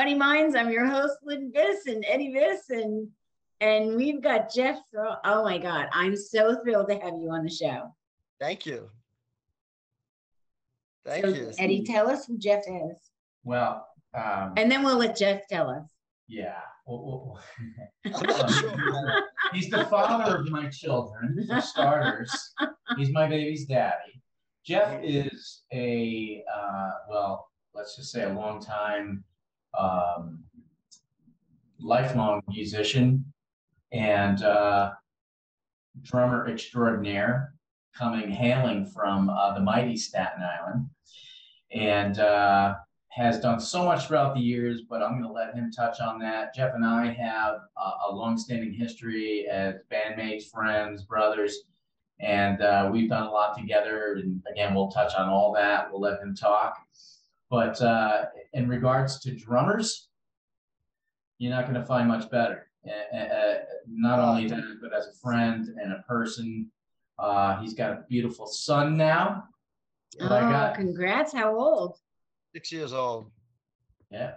[0.00, 0.56] Funny Minds.
[0.56, 3.06] I'm your host, Lynn Viss and Eddie Viss, and
[3.60, 4.78] and we've got Jeff.
[4.96, 7.94] Oh my God, I'm so thrilled to have you on the show.
[8.40, 8.88] Thank you.
[11.04, 11.52] Thank so, you.
[11.58, 12.96] Eddie, tell us who Jeff is.
[13.44, 15.84] Well, um, and then we'll let Jeff tell us.
[16.28, 16.60] Yeah.
[16.86, 17.38] Well,
[18.02, 19.22] well,
[19.52, 22.54] he's the father of my children, for starters.
[22.96, 24.22] He's my baby's daddy.
[24.64, 29.24] Jeff is a, uh, well, let's just say a long time,
[29.78, 30.44] um,
[31.78, 33.24] lifelong musician
[33.92, 34.92] and uh,
[36.02, 37.54] drummer extraordinaire
[37.96, 40.88] coming hailing from uh, the mighty Staten Island.
[41.72, 42.74] And uh,
[43.10, 46.18] has done so much throughout the years, but I'm going to let him touch on
[46.20, 46.54] that.
[46.54, 51.56] Jeff and I have a, a long-standing history as bandmates, friends, brothers,
[52.20, 54.20] and uh, we've done a lot together.
[54.22, 55.90] And again, we'll touch on all that.
[55.90, 56.76] We'll let him talk.
[57.50, 60.08] But uh, in regards to drummers,
[61.38, 62.70] you're not going to find much better.
[62.86, 63.54] Uh,
[63.88, 66.70] not only that, but as a friend and a person.
[67.18, 69.44] Uh, he's got a beautiful son now.
[70.20, 71.32] Oh, congrats!
[71.32, 71.98] How old?
[72.54, 73.30] Six years old.
[74.10, 74.34] Yeah.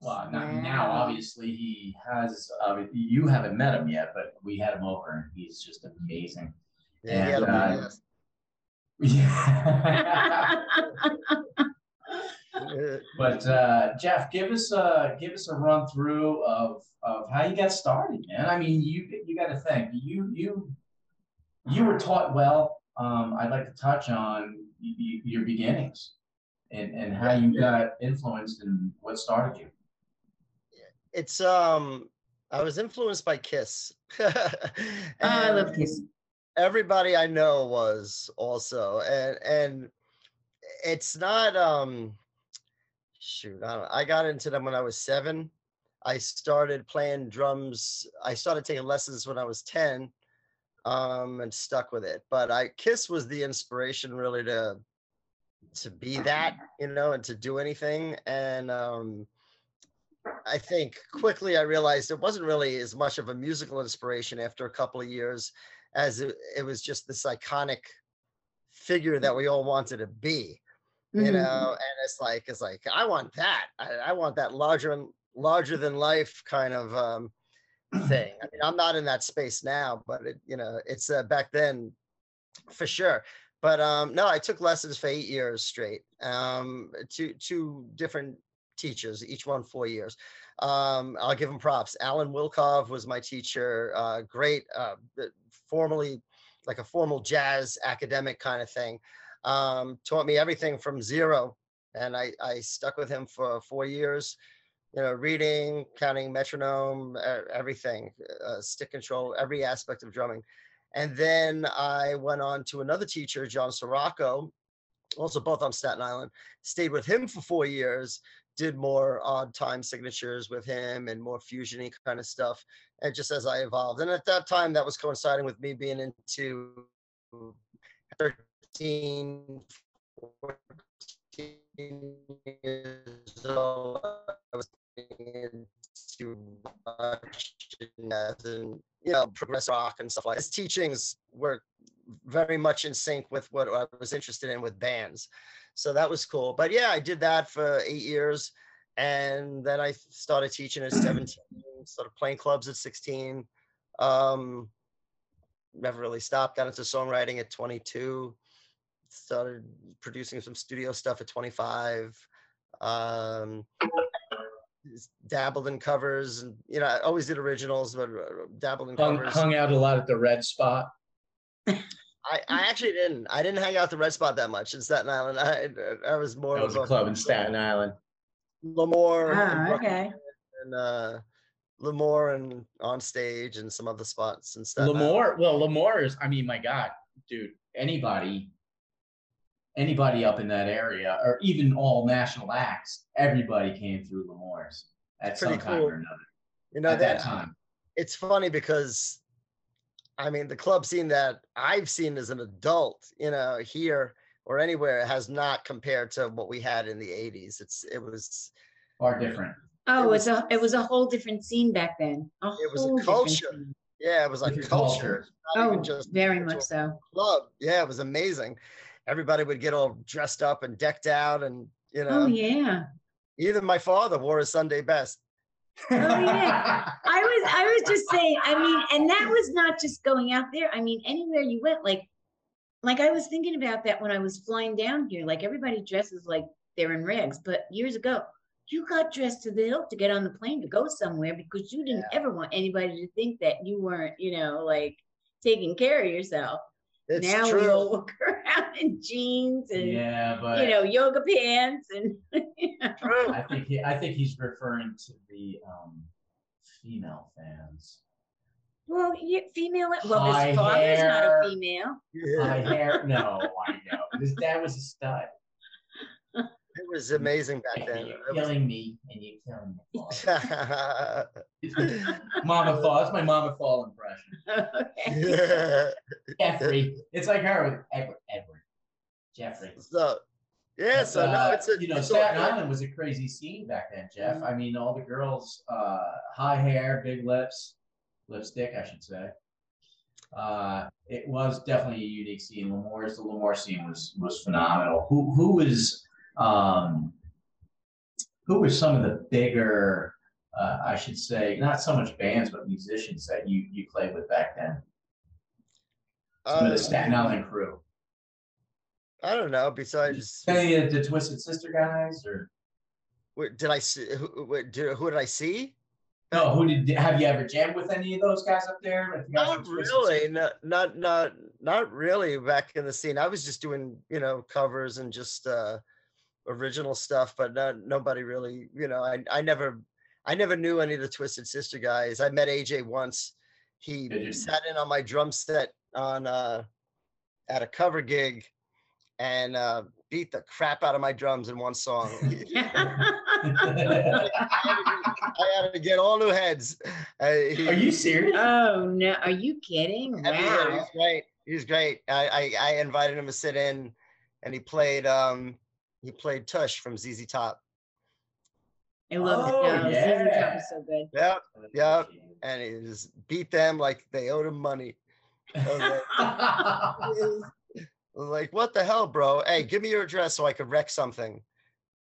[0.00, 0.60] Well, not wow.
[0.60, 0.90] now.
[0.90, 2.50] Obviously, he has.
[2.64, 6.54] Uh, you haven't met him yet, but we had him over, and he's just amazing.
[7.02, 7.36] Yeah.
[7.36, 7.90] And, uh,
[9.00, 10.62] yeah.
[13.18, 17.56] but uh, Jeff, give us a give us a run through of of how you
[17.56, 18.46] got started, man.
[18.46, 20.72] I mean, you you got to think you you
[21.68, 22.82] you were taught well.
[22.96, 26.12] Um, I'd like to touch on your beginnings
[26.70, 29.66] and, and how you got influenced and what started you.
[31.12, 32.08] It's um
[32.50, 33.92] I was influenced by Kiss.
[34.20, 34.32] oh,
[35.20, 36.00] I love Kiss.
[36.56, 39.90] Everybody I know was also and and
[40.84, 42.14] it's not um
[43.20, 45.50] shoot, I, I got into them when I was seven.
[46.04, 48.06] I started playing drums.
[48.24, 50.10] I started taking lessons when I was 10
[50.86, 52.24] um and stuck with it.
[52.30, 54.78] But I Kiss was the inspiration really to
[55.74, 58.16] to be that, you know, and to do anything.
[58.26, 59.26] And um,
[60.46, 64.64] I think quickly I realized it wasn't really as much of a musical inspiration after
[64.64, 65.52] a couple of years
[65.94, 67.78] as it, it was just this iconic
[68.72, 70.60] figure that we all wanted to be,
[71.12, 71.32] you mm-hmm.
[71.34, 71.70] know.
[71.70, 73.66] And it's like it's like I want that.
[73.78, 77.30] I, I want that larger and larger than life kind of um,
[78.08, 78.32] thing.
[78.42, 81.50] I mean, I'm not in that space now, but it, you know, it's uh, back
[81.52, 81.92] then
[82.70, 83.24] for sure.
[83.62, 86.02] But um, no, I took lessons for eight years straight.
[86.22, 88.36] Um, two two different
[88.78, 90.16] teachers, each one four years.
[90.60, 91.96] Um, I'll give them props.
[92.00, 93.92] Alan Wilkov was my teacher.
[93.94, 94.94] Uh, great, uh,
[95.68, 96.22] formally
[96.66, 98.98] like a formal jazz academic kind of thing.
[99.44, 101.56] Um, taught me everything from zero,
[101.94, 104.36] and I I stuck with him for four years.
[104.92, 107.16] You know, reading, counting, metronome,
[107.54, 108.10] everything,
[108.44, 110.42] uh, stick control, every aspect of drumming.
[110.96, 114.52] And then I went on to another teacher, John Sirocco,
[115.16, 118.20] also both on Staten Island, stayed with him for four years,
[118.56, 122.64] did more odd time signatures with him and more fusiony kind of stuff.
[123.02, 124.00] And just as I evolved.
[124.00, 126.86] And at that time, that was coinciding with me being into
[128.78, 129.60] 13,
[130.40, 132.16] 14
[132.62, 134.00] years old.
[134.04, 135.66] I was into
[138.44, 141.62] and you know, progress rock and stuff like his teachings were
[142.26, 145.28] very much in sync with what I was interested in with bands.
[145.74, 146.52] So that was cool.
[146.52, 148.52] But yeah, I did that for eight years.
[148.96, 151.26] And then I started teaching at 17,
[151.84, 153.46] started playing clubs at 16.
[153.98, 154.68] Um,
[155.74, 158.34] never really stopped, got into songwriting at 22,
[159.10, 159.64] started
[160.00, 162.16] producing some studio stuff at 25.
[162.80, 163.64] Um,
[165.26, 169.18] dabbled in covers and you know I always did originals but uh, dabbled in hung,
[169.18, 169.34] covers.
[169.34, 170.88] hung out a lot at the red spot?
[171.66, 173.26] I, I actually didn't.
[173.30, 175.38] I didn't hang out at the red spot that much in staten island.
[175.38, 175.68] I
[176.08, 177.92] i was more that was of a club in staten island.
[178.62, 180.12] L'Amour ah, okay.
[180.64, 181.18] and uh
[181.80, 184.88] L'Amour and on stage and some other spots and stuff.
[184.88, 186.90] L'Amour well, L'Amour is, I mean, my God,
[187.28, 188.50] dude, anybody
[189.80, 194.84] anybody up in that area, or even all national acts, everybody came through L'Amour's
[195.22, 195.88] at some time cool.
[195.88, 196.26] or another.
[196.72, 197.56] You know, at that, that time.
[197.96, 199.20] It's funny because
[200.18, 204.58] I mean the club scene that I've seen as an adult, you know, here or
[204.58, 207.60] anywhere has not compared to what we had in the 80s.
[207.60, 208.52] It's it was
[208.98, 209.54] far different.
[209.86, 212.30] Oh, it was, a it was a whole different scene back then.
[212.42, 213.66] A it was a culture.
[213.98, 214.68] Yeah, it was like culture.
[214.68, 215.26] culture.
[215.56, 216.96] Oh, just very much so.
[217.12, 217.44] Club.
[217.58, 218.56] Yeah, it was amazing
[219.10, 222.84] everybody would get all dressed up and decked out and you oh, know oh yeah
[223.38, 225.18] Even my father wore a Sunday best.
[225.90, 226.90] Oh yeah.
[227.04, 230.46] I was I was just saying, I mean, and that was not just going out
[230.52, 230.70] there.
[230.74, 232.02] I mean, anywhere you went, like
[232.82, 235.26] like I was thinking about that when I was flying down here.
[235.26, 236.44] Like everybody dresses like
[236.76, 238.22] they're in rags, but years ago,
[238.70, 241.72] you got dressed to the hilt to get on the plane to go somewhere because
[241.72, 244.96] you didn't ever want anybody to think that you weren't, you know, like
[245.42, 246.60] taking care of yourself.
[247.08, 248.06] It's now true.
[248.56, 252.16] We around in jeans and yeah, but you know yoga pants and
[253.00, 253.32] True.
[253.32, 256.02] I think he, I think he's referring to the um,
[256.82, 258.00] female fans.
[258.86, 259.90] well, you female.
[260.08, 261.96] Well, High his father's not a female.
[262.40, 263.04] High hair?
[263.06, 264.20] No, I know.
[264.20, 265.24] His dad was a stud.
[266.76, 268.06] It was amazing back then.
[268.06, 269.80] You're was- killing me, and you're killing me.
[272.44, 273.00] Mama Fall.
[273.00, 274.38] That's my Mama Fall impression.
[275.08, 275.92] okay.
[276.38, 276.40] yeah.
[276.40, 276.96] Jeffrey.
[277.12, 278.16] It's like her with Edward.
[278.32, 278.60] Edward.
[279.36, 279.72] Jeffrey.
[279.78, 280.18] So
[280.78, 282.40] yeah, so Uh, no, it's a you know Staten.
[282.40, 284.36] Island was a crazy scene back then, Jeff.
[284.38, 284.50] Mhm.
[284.50, 285.98] I mean, all the girls, uh,
[286.34, 287.74] high hair, big lips,
[288.28, 289.28] lipstick, I should say.
[290.36, 292.72] Uh, it was definitely a unique scene.
[292.72, 295.06] L'Amour's the Lemoore scene was was phenomenal.
[295.08, 296.06] Who who was
[296.36, 297.12] um,
[298.46, 300.14] who were some of the bigger,
[300.58, 304.28] uh, I should say, not so much bands but musicians that you you played with
[304.28, 304.82] back then?
[306.46, 307.80] Some of Uh, the Staten Island crew.
[309.22, 309.70] I don't know.
[309.70, 312.50] Besides, Any of the Twisted Sister guys or?
[313.36, 314.46] wait, did I see who?
[314.48, 315.74] Wait, did, who did I see?
[316.32, 319.10] No, who did have you ever jammed with any of those guys up there?
[319.14, 320.28] Like the guys Not really.
[320.28, 323.18] Not, not not not really back in the scene.
[323.18, 325.78] I was just doing, you know, covers and just uh
[326.50, 329.80] original stuff, but not nobody really, you know, I I never
[330.26, 332.20] I never knew any of the Twisted Sister guys.
[332.20, 333.34] I met AJ once.
[333.78, 336.64] He Did sat in on my drum set on uh
[337.48, 338.44] at a cover gig
[339.18, 342.10] and uh beat the crap out of my drums in one song.
[343.42, 344.28] I
[345.62, 346.80] had to get all new heads.
[347.18, 348.36] Uh, he- Are you serious?
[348.36, 350.26] oh no, are you kidding?
[350.26, 350.78] I mean, yeah, Wow.
[350.78, 351.24] he's great.
[351.46, 352.00] He's great.
[352.08, 353.92] I, I I invited him to sit in,
[354.42, 355.56] and he played um
[356.02, 357.60] he played Tush from ZZ Top.
[359.12, 359.82] I love Oh, it.
[359.82, 360.56] No, ZZ Top yeah.
[360.56, 361.08] is so good.
[361.12, 362.02] Yep, oh, yeah.
[362.42, 364.96] and he just beat them like they owed him money.
[365.54, 366.94] Like, I
[368.14, 369.42] was like, what the hell, bro?
[369.46, 371.42] Hey, give me your address so I could wreck something.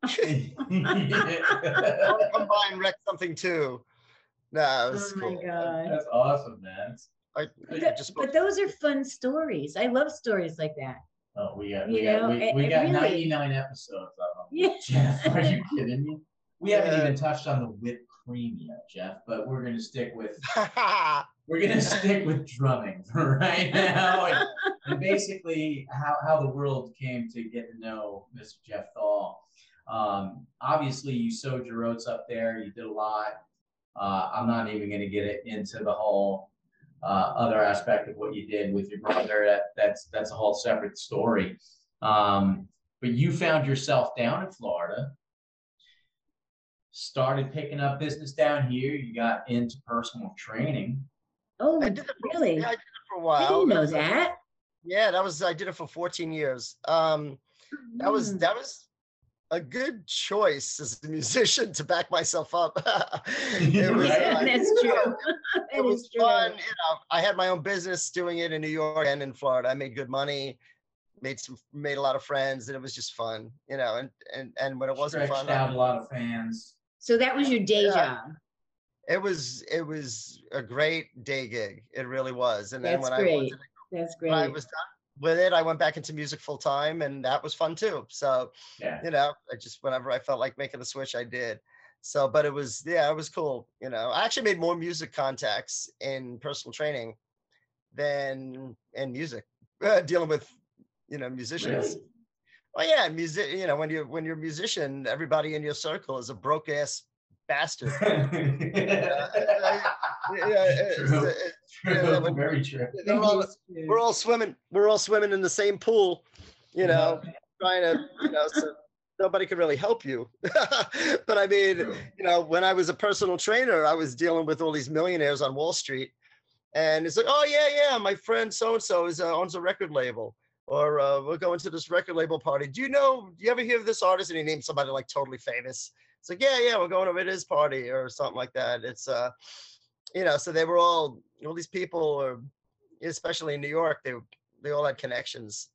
[0.02, 3.84] I want to come by and wreck something too.
[4.52, 5.42] No, it Oh my cool.
[5.46, 5.90] god.
[5.90, 6.96] That's awesome, man.
[7.36, 9.76] I, I th- just but those are fun stories.
[9.76, 10.96] I love stories like that.
[11.36, 12.92] Oh, we got, You we got, know, we, it- we got really-
[13.28, 14.46] 99 episodes of them.
[14.52, 14.74] Yeah.
[14.84, 16.18] Jeff, are you kidding me?
[16.58, 17.02] We haven't Yeah.
[17.04, 20.38] even touched on the whipped cream yet, Jeff, but we're gonna stick with
[21.46, 24.26] we're gonna stick with drumming for right now.
[24.26, 24.48] And,
[24.86, 28.56] and basically how, how the world came to get to know Mr.
[28.66, 29.40] Jeff Thal.
[29.88, 33.42] Um, obviously you sowed your oats up there, you did a lot.
[33.98, 36.49] Uh, I'm not even gonna get it into the whole
[37.02, 39.44] uh, other aspect of what you did with your brother.
[39.46, 41.58] That that's that's a whole separate story.
[42.02, 42.68] Um,
[43.00, 45.12] but you found yourself down in Florida,
[46.90, 48.94] started picking up business down here.
[48.94, 51.02] You got into personal training.
[51.60, 52.58] Oh, I did it for, really?
[52.58, 53.66] yeah, I did it for a while.
[53.66, 54.36] didn't know that.
[54.84, 56.76] Yeah, that was I did it for 14 years.
[56.88, 57.38] Um
[57.98, 58.40] that was Mm.
[58.40, 58.86] that was
[59.52, 62.80] a good choice as a musician to back myself up.
[63.60, 64.22] it was, Right.
[64.22, 64.92] uh, That's true.
[64.92, 65.14] It
[65.74, 66.20] That was true.
[66.22, 66.52] fun.
[66.52, 69.68] You know, I had my own business doing it in New York and in Florida.
[69.68, 70.58] I made good money,
[71.20, 73.50] made some made a lot of friends, and it was just fun.
[73.68, 76.08] You know, and and and when it wasn't Stretched fun, I- out a lot of
[76.08, 76.74] fans.
[76.98, 77.92] So that was your day Yeah.
[77.94, 78.18] job.
[79.08, 81.82] it was it was a great day gig.
[81.92, 82.72] It really was.
[82.72, 83.34] And then That's when I great.
[83.34, 83.58] wanted
[83.90, 84.89] That's when I was done
[85.20, 88.06] with it, I went back into music full time, and that was fun too.
[88.08, 89.00] So Yeah.
[89.04, 91.60] you know, I just whenever I felt like making the switch, I did.
[92.00, 93.68] So, but it was yeah, it was cool.
[93.82, 97.14] You know, I actually made more music contacts in personal training
[97.94, 99.44] than in music,
[99.84, 100.48] uh, dealing with
[101.08, 101.88] you know musicians.
[101.94, 102.00] Really?
[102.74, 103.50] Well, yeah, music.
[103.52, 106.68] You know, when you when you're a musician, everybody in your circle is a broke
[106.70, 107.02] ass
[107.48, 107.92] bastard.
[110.32, 111.04] Yeah, it's- True.
[111.26, 111.50] it's- True.
[111.84, 112.86] Yeah, Very true.
[113.04, 113.44] they're all-
[113.86, 114.54] we're all swimming.
[114.70, 116.24] We're all swimming in the same pool
[116.72, 117.20] you know
[117.60, 118.74] trying to you know so
[119.18, 120.28] nobody could really help you.
[121.26, 121.96] But i mean True.
[122.18, 125.42] you know when i was a personal trainer i was dealing with all these millionaires
[125.42, 126.10] on wall street
[126.74, 129.60] and it's like oh yeah yeah my friend so and so is uh, owns a
[129.60, 130.36] record label
[130.68, 132.68] or uh, we're going to this record label party.
[132.68, 134.30] Do you know do you ever hear of this artist?
[134.30, 135.90] And he named somebody like totally famous.
[136.20, 138.84] It's like yeah yeah we're going over to his party or something like that.
[138.84, 139.30] It's uh
[140.14, 142.40] you know so they were all all these people or
[143.02, 144.12] especially in new york they
[144.62, 145.68] they all had connections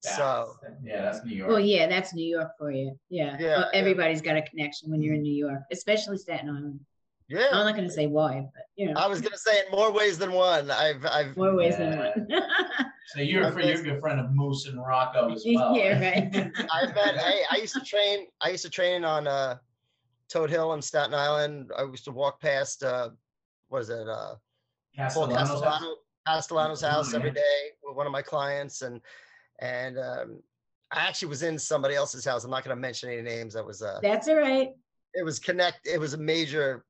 [0.00, 1.48] So Yeah, that's New York.
[1.50, 2.92] Well, yeah, that's New York for you.
[3.08, 3.38] Yeah.
[3.40, 3.78] Yeah, Well, yeah.
[3.80, 6.80] Everybody's got a connection when you're in New York, especially Staten Island.
[7.28, 9.90] Yeah, I'm not gonna say why, but you know, I was gonna say in more
[9.90, 10.70] ways than one.
[10.70, 12.28] I've I've more ways than one.
[13.12, 15.76] So you're a friend, you're a good friend of Moose and Rocco as well.
[15.76, 16.34] Yeah, right.
[16.72, 17.16] I've met.
[17.16, 18.26] Hey, I used to train.
[18.40, 19.56] I used to train on uh,
[20.30, 21.70] Todt Hill in Staten Island.
[21.78, 22.82] I used to walk past.
[22.82, 23.10] Uh,
[23.74, 24.08] what is it?
[24.08, 24.36] Uh,
[24.96, 25.50] Castellanos house?
[25.50, 25.96] Castellano,
[26.28, 29.00] Castellano's house every day with one of my clients, and
[29.58, 30.38] and um,
[30.92, 32.44] I actually was in somebody else's house.
[32.44, 33.54] I'm not going to mention any names.
[33.54, 34.70] That was uh, That's all right.
[35.14, 35.88] it was connect.
[35.88, 36.84] It was a major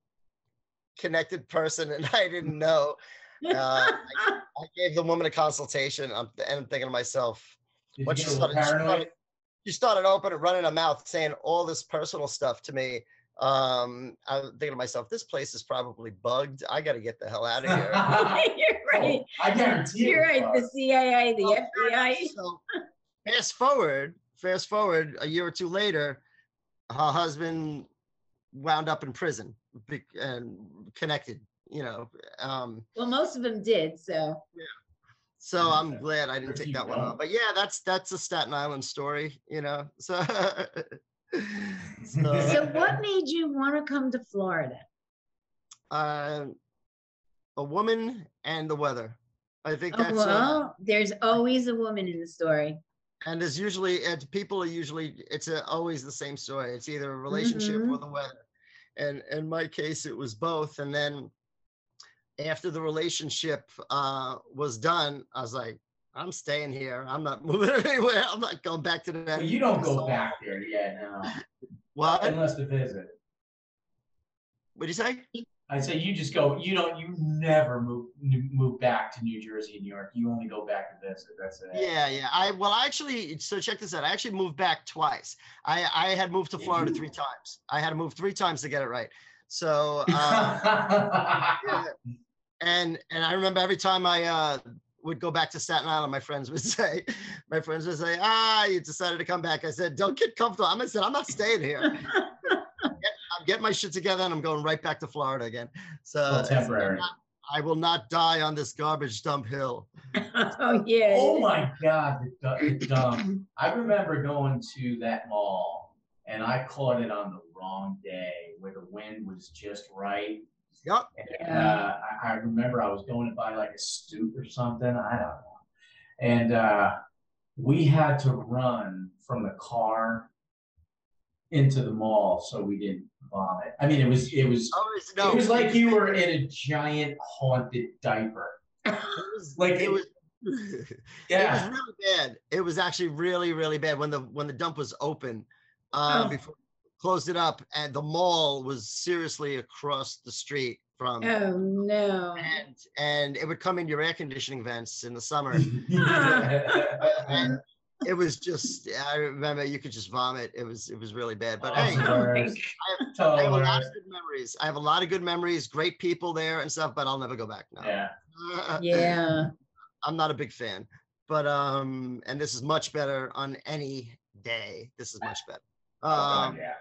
[0.98, 2.96] connected person, and I didn't know.
[3.48, 3.90] Uh,
[4.26, 7.42] I gave the woman a consultation, I'm, and I'm thinking to myself,
[7.96, 8.88] Did Once you you get a little started- paranoid?
[8.90, 9.08] started-
[9.66, 13.00] she started opening, running her mouth, saying all this personal stuff to me.
[13.40, 16.62] Um, I'm thinking to myself, this place is probably bugged.
[16.70, 18.54] I got to get the hell out of here.
[18.56, 19.22] You're right.
[19.42, 20.44] I guarantee You're right.
[20.54, 22.16] The CIA, the Well, FBI.
[22.34, 22.60] So
[23.26, 26.22] fast forward, fast forward a year or two later,
[26.90, 27.86] her husband
[28.52, 29.54] wound up in prison
[30.20, 30.56] and
[30.94, 32.08] connected, you know.
[32.38, 33.98] Um, Well, most of them did.
[33.98, 34.64] So yeah
[35.44, 37.04] so I'm glad I didn't take that one go?
[37.04, 37.16] on.
[37.18, 39.86] But yeah, that's that's a Staten Island story, you know.
[39.98, 40.14] So,
[42.04, 44.78] so So what made you want to come to Florida?
[45.90, 46.46] uh,
[47.56, 49.16] a woman and the weather.
[49.64, 52.76] I think Oh, that's uh, well, there's always a woman in the story.
[53.26, 56.74] and there's usually and people are usually it's a, always the same story.
[56.74, 58.00] It's either a relationship or Mhm.
[58.00, 58.46] the weather.
[58.96, 60.78] And in my case, it was both.
[60.78, 61.30] And then
[62.38, 65.78] after the relationship uh, was done, I was like,
[66.14, 67.04] I'm staying here.
[67.08, 68.24] I'm not moving anywhere.
[68.28, 69.38] I'm not going back to that.
[69.38, 71.22] Well, you don't go back there yet now,
[71.94, 72.24] What?
[72.24, 73.08] unless to visit.
[74.74, 75.22] What do you say?
[75.70, 76.58] I say you just go.
[76.58, 76.98] You don't.
[76.98, 80.10] You never move move back to New Jersey, New York.
[80.14, 81.30] You only go back to visit.
[81.40, 81.70] That's it.
[81.74, 82.28] Yeah, yeah.
[82.32, 83.38] I well, I actually.
[83.38, 84.04] So check this out.
[84.04, 85.36] I actually moved back twice.
[85.64, 87.60] I I had moved to Florida three times.
[87.70, 89.08] I had to move three times to get it right.
[89.48, 90.04] So.
[90.14, 91.84] Uh, yeah.
[92.60, 94.58] and and I remember every time I uh,
[95.04, 97.04] would go back to Staten Island, my friends would say,
[97.50, 99.64] my friends would say, ah, you decided to come back.
[99.64, 100.66] I said, don't get comfortable.
[100.66, 101.96] I'm I said, I'm not staying here.
[102.84, 105.68] I'm getting my shit together and I'm going right back to Florida again.
[106.02, 106.98] So Well, temporary.
[106.98, 107.10] not-
[107.54, 109.86] I will not die on this garbage dump hill.
[110.34, 111.14] oh yeah.
[111.18, 113.46] Oh my God, the, du- the dumb.
[113.58, 115.94] I remember going to that mall
[116.26, 120.38] and I caught it on the wrong day where the wind was just right.
[120.84, 121.02] Yep.
[121.18, 121.76] And, Yeah.
[121.76, 124.88] uh, I, I remember I was going to buy like a stoop or something.
[124.88, 125.40] I don't know.
[126.20, 126.96] And uh,
[127.56, 130.30] we had to run from the car
[131.50, 133.74] into the mall so we didn't vomit.
[133.80, 136.28] I mean, it was it was Oh, it's, no, it was like you were in
[136.28, 138.50] a giant haunted diaper.
[138.86, 138.94] It
[139.36, 140.06] was, like it it- was.
[140.46, 140.50] It
[141.30, 142.36] was really bad.
[142.50, 145.44] It was actually really, really bad when the when the dump was open.
[145.92, 146.28] Uh, Oh.
[146.28, 146.54] before
[147.00, 151.24] closed it up, and the mall was seriously across the street from.
[151.24, 152.34] Oh no.
[152.38, 155.52] And and it would come in your air conditioning vents in the summer.
[157.28, 157.58] and
[158.06, 160.52] it was just I remember you could just vomit.
[160.54, 161.60] It was it was really bad.
[161.60, 162.54] But Oh, hey, Oh, Worse.
[163.18, 164.56] I have a lot of good memories.
[164.60, 167.36] I have a lot of good memories, great people there and stuff, but I'll never
[167.36, 167.82] go back now.
[167.84, 168.08] Yeah.
[168.82, 169.50] Yeah.
[170.04, 170.86] I'm not a big fan.
[171.28, 174.90] But um, and this is much better on any day.
[174.98, 175.62] This is much better.
[176.04, 176.74] Oh, Um, yeah.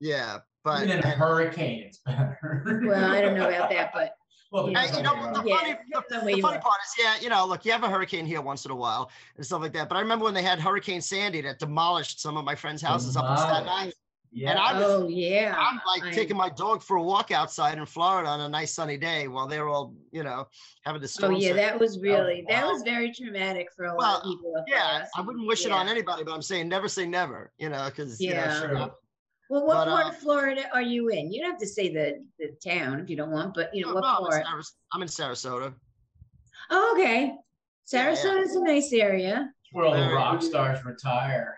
[0.00, 2.38] yeah, but Even in a hurricane, it's better.
[2.86, 4.14] Well, I don't know about that, but
[4.52, 4.84] Well, Yeah.
[4.84, 5.48] and, you know, the.
[5.48, 6.02] Yeah, funny, the,
[6.36, 8.70] the funny part is, yeah, you know, look, you have a hurricane here once in
[8.70, 9.88] a while and stuff like that.
[9.88, 13.16] But I remember when they had Hurricane Sandy that demolished some of my friends' houses
[13.16, 13.94] up in Staten Island.
[14.32, 14.50] Yeah.
[14.50, 15.54] And I was, oh yeah.
[15.58, 18.72] I'm like I- taking my dog for a walk outside in Florida on a nice
[18.72, 20.46] sunny day while they're all, you know,
[20.84, 21.56] having the Oh yeah, surge.
[21.56, 22.72] that was really that wow.
[22.72, 24.64] was very traumatic for a lot of people.
[24.68, 27.86] yeah, I wouldn't wish it on anybody, but I'm saying never say never, you know,
[27.86, 28.60] because you know, Yeah.
[28.60, 28.70] shit
[29.50, 31.32] Well, what But, part uh, of Florida are you in?
[31.32, 33.88] You don't have to say the the town if you don't want, but you know
[33.88, 34.64] No, what no, I'm, in part.
[34.92, 35.74] I'm in Sarasota.
[36.70, 37.34] Oh, okay.
[37.92, 38.14] Yeah, yeah.
[38.14, 39.52] Sarasota's a nice area.
[39.72, 41.56] Where all the rock stars retire.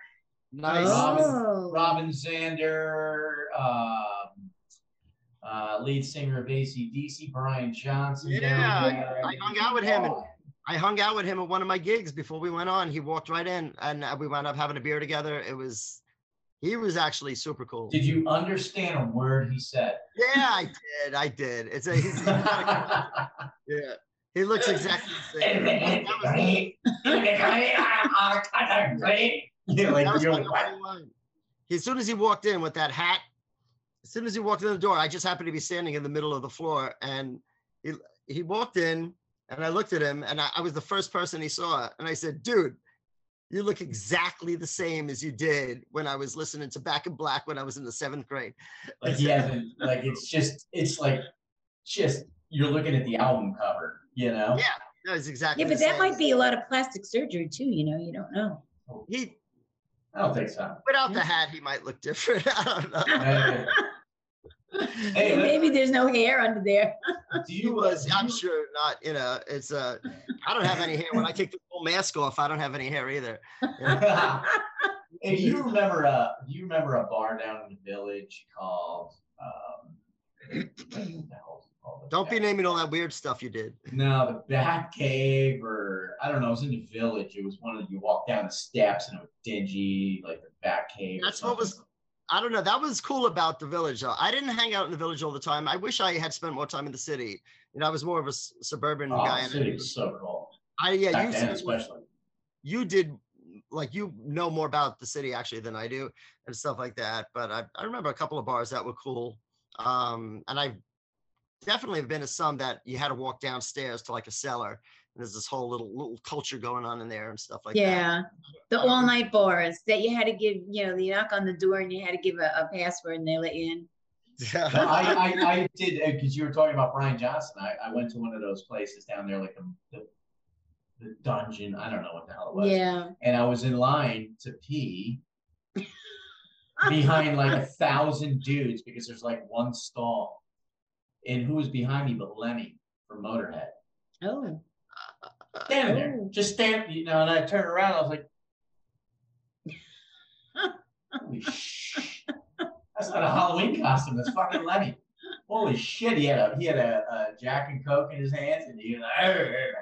[0.52, 0.86] Nice.
[0.88, 1.70] Robin- Oh.
[1.72, 4.50] Robin Zander, um,
[5.42, 8.30] uh, lead singer of ACDC, Brian Johnson.
[8.30, 9.22] Yeah, there.
[9.24, 10.14] I hung out with him and-
[10.68, 12.88] I hung out with him at one of my gigs before we went on.
[12.90, 15.40] He walked right in and uh, we wound up having a beer together.
[15.40, 16.02] It was,
[16.60, 17.88] he was actually super cool.
[17.90, 19.96] Did you understand a word he said?
[20.16, 20.70] Yeah, I
[21.04, 21.14] did.
[21.14, 21.66] I did.
[21.66, 23.30] It's a, he's, he's a-
[23.66, 23.94] yeah.
[24.34, 26.06] He looks exactly the same.
[29.66, 31.06] That was- Yeah, like that was you're my like, number.
[31.70, 33.20] As soon as he walked in with that hat,
[34.04, 36.02] as soon as he walked in the door, I just happened to be standing in
[36.02, 37.38] the middle of the floor, and
[37.82, 37.92] he
[38.26, 39.14] he walked in,
[39.48, 42.06] and I looked at him, and I, I was the first person he saw, and
[42.08, 42.76] I said, "Dude,
[43.50, 47.14] You look exactly the same as you did when I was listening to Back in
[47.14, 48.54] Black when I was in the seventh grade.
[49.02, 51.20] Like he hasn't, like it's just, it's like,
[51.84, 54.56] just, you're looking at the album cover, you know?
[54.58, 54.64] Yeah,
[55.04, 55.62] that's exactly.
[55.62, 55.98] Yeah, but the that same.
[55.98, 58.62] might be a lot of plastic surgery too, you know, you don't know.
[59.08, 59.36] He
[60.14, 60.76] I don't think so.
[60.86, 62.46] without the hat, he might look different.
[62.58, 63.04] I don't know.
[63.06, 63.66] Hey,
[65.14, 66.94] Hey, Maybe there's no hair under there.
[67.46, 69.98] Do you, was, uh, I'm sure not, you know, it's uh
[70.46, 71.06] I don't have any hair.
[71.12, 73.38] When I take the full mask off, I don't have any hair either.
[75.20, 79.12] Hey, do you remember a do you remember a bar down in the village called
[79.40, 80.68] um
[81.82, 82.10] what the hell is it called?
[82.10, 83.74] The Don't be naming all that weird stuff you did.
[83.92, 87.34] No, the Bat Cave or I don't know, it was in the village.
[87.36, 90.48] It was one of you walk down the steps and it was dingy, like the
[90.62, 91.20] Bat Cave.
[91.22, 91.82] That's what was.
[92.30, 92.62] I don't know.
[92.62, 94.14] That was cool about the village though.
[94.18, 95.68] I didn't hang out in the village all the time.
[95.68, 97.42] I wish I had spent more time in the city.
[97.74, 99.42] You know, I was more of a s- suburban Oh, guy.
[99.44, 100.48] the city was so cool.
[100.80, 102.00] I yeah, Back you then especially.
[102.62, 103.14] you did
[103.70, 106.08] like you know more about the city actually than I do
[106.46, 107.26] and stuff like that.
[107.34, 109.38] But I, I remember a couple of bars that were cool.
[109.78, 110.72] Um, and I
[111.64, 114.80] definitely have been to some that you had to walk downstairs to like a cellar.
[115.14, 117.80] And there's this whole little little culture going on in there and stuff like that.
[117.80, 118.22] Yeah,
[118.70, 121.44] the um, all night bars that you had to give, you know, you knock on
[121.44, 123.88] the door and you had to give a, a password and they let you in.
[124.54, 127.56] No, I, I, I did uh, because you were talking about Brian Johnson.
[127.60, 130.06] I, I went to one of those places down there, like the, the,
[131.00, 131.74] the dungeon.
[131.74, 132.70] I don't know what the hell it was.
[132.70, 133.10] Yeah.
[133.22, 135.20] And I was in line to pee
[136.88, 140.41] behind like a thousand dudes because there's like one stall.
[141.26, 142.76] And who was behind me but Lemmy
[143.08, 143.68] from Motorhead?
[144.24, 144.60] Oh,
[145.66, 146.28] Standing there, Oh.
[146.30, 147.20] just stand, you know.
[147.22, 147.92] And I turned around.
[147.94, 148.26] I was like,
[151.12, 152.24] "Holy sh!
[152.58, 154.16] That's not a Halloween costume.
[154.16, 154.96] That's fucking Lemmy."
[155.48, 156.16] Holy shit!
[156.16, 158.94] He had a he had a, a Jack and Coke in his hands, and he
[158.94, 159.74] was like, "Arr, arr,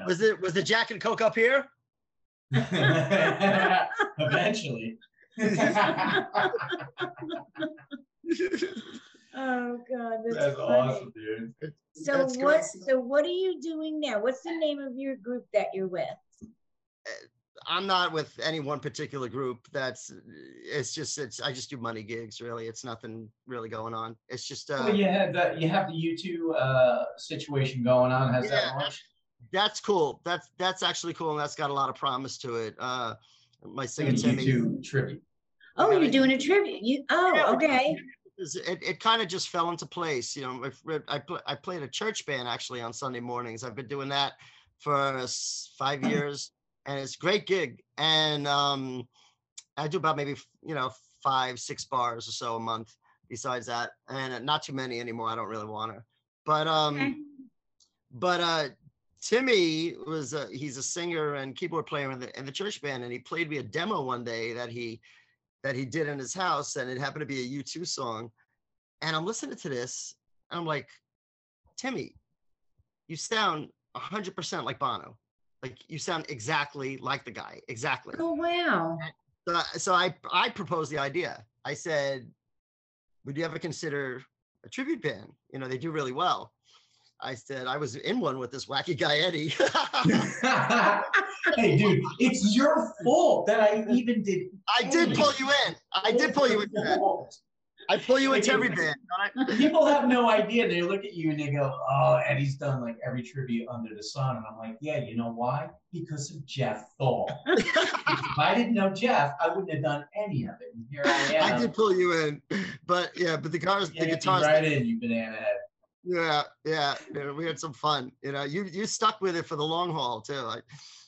[0.00, 1.66] arr," Was it was the Jack and Coke up here?
[4.18, 4.98] Eventually.
[9.34, 10.90] oh God, that's, That's funny.
[10.90, 11.54] awesome, dude.
[11.92, 12.44] So That's great.
[12.44, 14.20] what's so what are you doing now?
[14.20, 16.06] What's the name of your group that you're with?
[17.66, 19.58] I'm not with any one particular group.
[19.72, 20.12] That's
[20.64, 22.66] it's just it's I just do money gigs really.
[22.66, 24.16] It's nothing really going on.
[24.28, 25.60] It's just uh Well, you have that.
[25.60, 28.32] You have the U two uh, situation going on.
[28.32, 28.50] Has Yeah.
[28.50, 29.02] that launched?
[29.52, 30.20] that's cool.
[30.24, 32.74] That's that's actually cool and that's got a lot of promise to it.
[32.78, 33.14] Uh
[33.64, 35.22] my singer U Timmy two tribute.
[35.76, 36.82] Oh, you're doing a tribute.
[36.82, 37.96] You oh, Yeah, okay.
[38.38, 40.36] It, it kind of just fell into place.
[40.36, 40.70] You know,
[41.08, 43.64] I pl- I played a church band actually on Sunday mornings.
[43.64, 44.34] I've been doing that
[44.78, 45.26] for
[45.76, 46.52] five years,
[46.86, 47.82] and it's a great gig.
[47.96, 49.08] And um,
[49.76, 52.94] I do about maybe you know five six bars or so a month.
[53.28, 55.28] Besides that, and not too many anymore.
[55.28, 56.02] I don't really want to.
[56.46, 57.14] But um, Okay.
[58.12, 58.68] but uh
[59.20, 63.02] Timmy was uh, he's a singer and keyboard player in the in the church band
[63.02, 65.00] and he played me a demo one day that he
[65.62, 68.30] that he did in his house and it happened to be a U2 song.
[69.02, 70.14] And I'm listening to this
[70.50, 70.88] and I'm like
[71.76, 72.14] Timmy
[73.08, 75.16] you sound 100% like Bono.
[75.62, 78.14] Like you sound exactly like the guy exactly.
[78.18, 78.96] Oh wow.
[79.48, 81.44] so, so I I proposed the idea.
[81.64, 82.30] I said
[83.24, 84.22] would you ever consider
[84.64, 85.32] a tribute band?
[85.52, 86.52] You know they do really well.
[87.20, 89.52] I said I was in one with this wacky guy Eddie.
[91.56, 94.48] hey, dude, it's your fault that I even did.
[94.78, 95.76] I did pull you in.
[95.92, 96.68] I did pull you in.
[97.90, 98.96] I pull you into every band.
[99.56, 100.68] People have no idea.
[100.68, 104.02] They look at you and they go, "Oh, Eddie's done like every tribute under the
[104.02, 105.70] sun," and I'm like, "Yeah, you know why?
[105.90, 107.28] Because of Jeff Thal.
[107.46, 110.74] if I didn't know Jeff, I wouldn't have done any of it.
[110.74, 111.54] And here I am.
[111.54, 112.42] I did pull you in,
[112.86, 115.56] but yeah, but the guitars, the Yanking guitars, right in, you banana head.
[116.08, 118.10] Yeah, yeah, yeah, we had some fun.
[118.22, 120.34] You know, you you stuck with it for the long haul too.
[120.34, 120.60] I,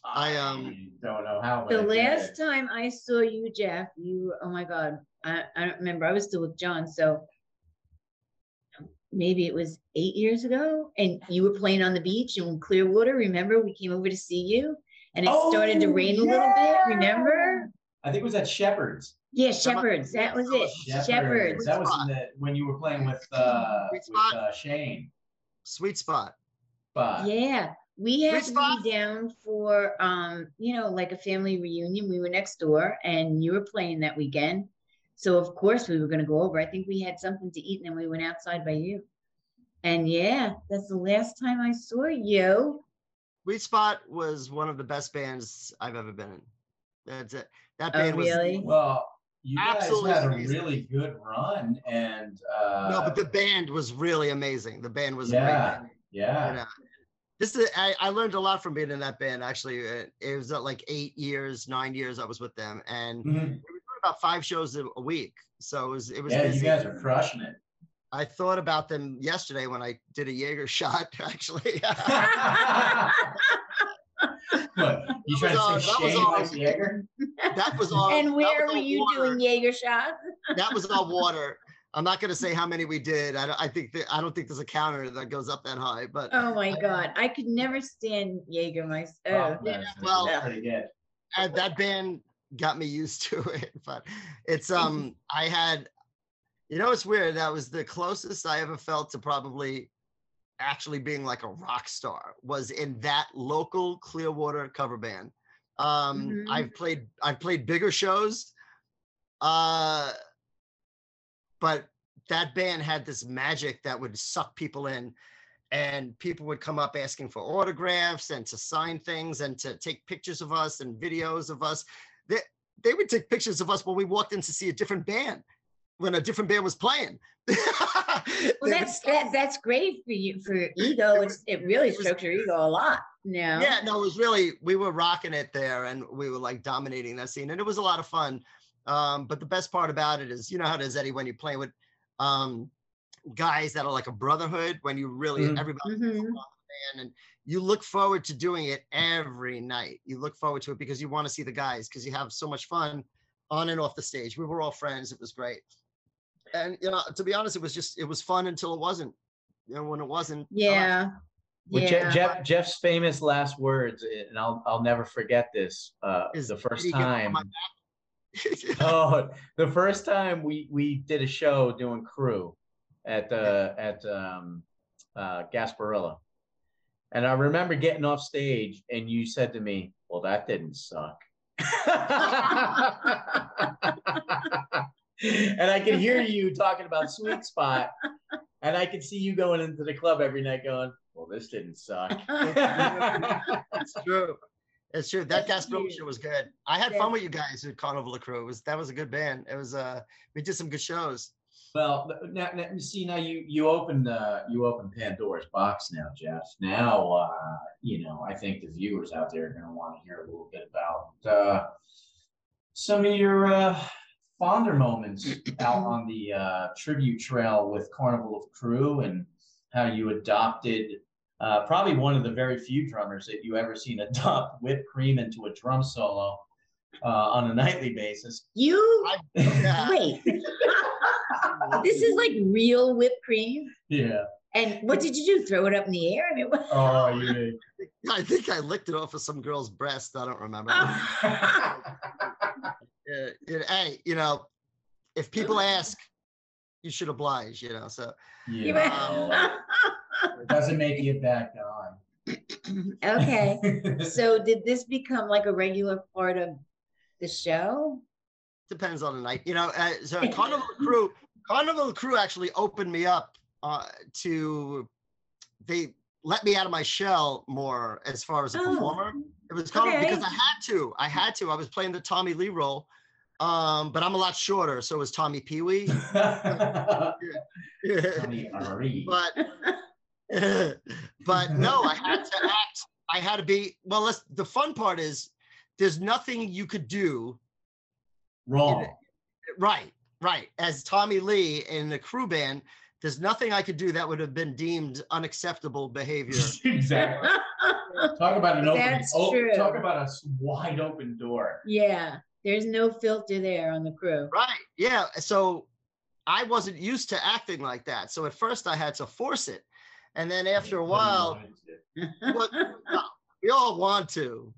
[0.05, 1.67] I, um, don't know how.
[1.69, 1.89] The I did.
[1.89, 6.05] last time I saw you, Jeff, you oh my God, I, I don't remember.
[6.05, 7.23] I was still with John, so
[9.11, 13.17] maybe it was eight years ago, and you were playing on the beach in Clearwater.
[13.17, 14.77] Remember, we came over to see you,
[15.15, 16.77] and it started to Oh, rain a little bit.
[16.89, 17.50] Remember?
[18.03, 19.17] I think it was at Shepherd's.
[19.33, 20.13] Yeah, Shepherds.
[20.13, 20.71] That was it.
[21.07, 21.65] Shepherds.
[21.67, 25.11] That was in the when you were playing with uh, with uh, Shane.
[25.63, 26.35] sweet spot.
[26.95, 28.83] But Yeah, we had Which to spot?
[28.83, 32.09] be down for um, you know, like a family reunion.
[32.09, 34.69] We were next door, and you were playing that weekend.
[35.15, 36.59] So of course we were gonna go over.
[36.59, 39.05] I think we had something to eat, and then we went outside by you.
[39.85, 42.85] And yeah, that's the last time I saw you.
[43.45, 46.43] Sweet Spot was one of the best bands I've ever been in.
[47.11, 47.49] That's it.
[47.79, 48.59] That Oh, band was really?
[48.65, 49.07] well,
[49.43, 50.57] you guys Absolutely had a amazing.
[50.59, 54.81] really good run, and uh, no, but the band was really amazing.
[54.83, 55.47] The band was a yeah,
[55.79, 55.91] band.
[56.13, 56.49] yeah.
[56.49, 56.65] you know.
[57.41, 59.43] this is I, I learned a lot from being in that band.
[59.43, 63.25] Actually, it, it was uh, like eight years, nine years I was with them, and
[63.25, 63.35] Mhm.
[63.49, 65.35] we were about five shows a, a week.
[65.59, 66.59] So it was it was Yeah, busy.
[66.59, 67.57] you guys are crushing it.
[68.13, 71.09] I thought about them yesterday when I did a Jaeger shot.
[71.21, 71.81] Actually,
[74.75, 77.05] What, you That trying was to all- say that was Shane all- likes Jaeger?
[77.57, 78.11] that was all.
[78.11, 79.27] And where were all you water.
[79.27, 80.13] doing Jaeger shots?
[80.57, 81.59] That was all water.
[81.93, 83.35] I'm not gonna say how many we did.
[83.35, 83.61] I don't.
[83.61, 86.07] I think that I don't think there's a counter that goes up that high.
[86.07, 89.15] But Oh my God, I could never stand Jaeger myself.
[89.27, 90.71] Oh, yeah, well- that's pretty
[91.37, 92.21] and that band
[92.57, 93.71] got me used to it.
[93.85, 94.07] But
[94.47, 95.89] it's um I had
[96.69, 97.35] you know it's weird.
[97.37, 99.91] That was the closest I ever felt to probably
[100.61, 105.33] actually being like a rock star was in that local Clearwater cover band.
[105.79, 106.51] Um Mhm.
[106.51, 108.53] I've played I've played bigger shows.
[109.41, 110.13] Uh
[111.61, 111.89] but
[112.29, 115.15] that band had this magic that would suck people in
[115.73, 120.07] and people would come up asking for autographs and to sign things and to take
[120.07, 121.85] pictures of us and videos of us.
[122.29, 122.39] They,
[122.83, 125.43] they would take pictures of us when we walked in to see a different band,
[125.99, 127.19] when a different band was playing.
[128.61, 131.23] Well, that's that, that's great for you for ego.
[131.23, 133.01] It's it really it strokes your ego a lot.
[133.25, 133.39] No.
[133.61, 137.17] yeah no it was really we were rocking it there and we were like dominating
[137.17, 138.43] that scene and it was a lot of fun
[138.87, 141.35] um but the best part about it is you know how does eddie when you're
[141.35, 141.71] playing with
[142.19, 142.71] um
[143.35, 145.59] guys that are like a brotherhood when you really Mhm.
[145.59, 146.33] everybody Mhm.
[146.33, 147.13] band and
[147.45, 151.11] you look forward to doing it every night you look forward to it because you
[151.11, 153.05] want to see the guys because you have so much fun
[153.51, 155.61] on and off the stage we were all friends it was great
[156.55, 159.13] and you know to be honest it was just it was fun until it wasn't
[159.67, 160.75] you know when it wasn't I left.
[160.75, 161.11] Yeah.
[161.71, 162.11] With Je- Yeah.
[162.11, 165.93] Jeff Jeff's famous last words, and I'll I'll never forget this.
[166.03, 167.51] Uh, Is, the first he get on time.
[168.81, 172.57] Oh, the first time we we did a show doing crew
[173.05, 174.63] at the at um,
[175.15, 176.17] uh, Gasparilla,
[177.13, 181.21] and I remember getting off stage, and you said to me, "Well, that didn't suck."
[185.59, 187.91] and I could hear you talking about Sweet Spot,
[188.63, 191.77] and I could see you going into the club every night, going, "Well, this didn't
[191.77, 192.19] suck."
[193.75, 194.37] It's true.
[194.93, 195.25] It's true.
[195.25, 196.51] That That's Gasparilla show was good.
[196.67, 196.99] I had Yeah.
[196.99, 198.41] fun with you guys at Carnival Crew.
[198.41, 199.47] It was that was a good band.
[199.51, 200.01] It was uh
[200.35, 201.31] we did some good shows.
[201.75, 206.43] Well, now, now see now you you opened uh, you opened Pandora's box now, Jeff.
[206.61, 210.03] Now uh, you know I think the viewers out there are going to want to
[210.05, 211.67] hear a little bit about uh,
[212.73, 213.81] some of your uh,
[214.41, 215.29] fonder moments
[215.61, 219.27] out on the uh, tribute trail with Carnival of Crew and
[219.75, 220.93] how you adopted
[221.41, 225.19] uh, probably one of the very few drummers that you ever seen adopt whipped cream
[225.19, 226.39] into a drum solo
[227.05, 228.47] uh, on a nightly basis.
[228.55, 230.23] You wait.
[231.85, 233.71] this is like real whipped cream.
[233.89, 234.25] yeah.
[234.53, 235.47] And what did you do?
[235.47, 236.25] Throw it up in the air?
[236.31, 236.67] I mean, what?
[236.73, 237.57] Oh, you.
[238.11, 240.17] I think I licked it off of some girl's breast.
[240.17, 240.73] I don't remember.
[243.13, 243.29] Oh.
[243.47, 244.47] Yeah, yeah, hey, you know,
[245.17, 245.99] if people ask,
[246.83, 247.89] you should oblige, you know.
[247.89, 248.13] So
[248.49, 249.29] Yeah.
[249.29, 252.35] went- It doesn't make you a bad guy.
[253.05, 253.61] okay.
[254.05, 256.59] So did this become like a regular part of
[257.21, 258.01] the show?
[258.69, 259.73] depends on the night, you know.
[259.77, 261.13] Uh, so Carnival Crew,
[261.45, 263.85] Carnival Crew actually opened me up uh,
[264.23, 264.89] to.
[265.67, 269.13] They let me out of my shell more as far as a performer.
[269.51, 270.95] It was kind of because I had to.
[271.01, 271.51] I had to.
[271.51, 272.87] I was playing the Tommy Lee role,
[273.41, 274.81] um, but I'm a lot shorter.
[274.83, 275.91] So was Tommy Pee Wee.
[279.07, 279.33] But
[281.27, 282.81] but no, I had to act.
[283.13, 283.77] I had to be.
[283.85, 285.31] Well, let's, the fun part is
[285.79, 287.39] there's nothing you could do.
[288.47, 288.87] Wrong.
[289.59, 290.49] Right, right.
[290.59, 292.63] As Tommy Lee in the crew band,
[293.03, 296.39] there's nothing I could do that would have been deemed unacceptable behavior.
[296.65, 297.31] exactly.
[298.19, 298.81] Talk about an open.
[298.81, 299.51] That's oh, true.
[299.57, 301.63] Talk about a wide open door.
[301.67, 302.19] yeah.
[302.45, 304.29] There's no filter there on the crew.
[304.33, 304.49] Right.
[304.77, 305.07] Yeah.
[305.17, 305.67] So
[306.27, 308.11] I wasn't used to acting like that.
[308.13, 309.63] So at first I had to force it.
[310.15, 311.39] And then after a while,
[312.21, 313.03] What- no,
[313.43, 314.53] we all want to,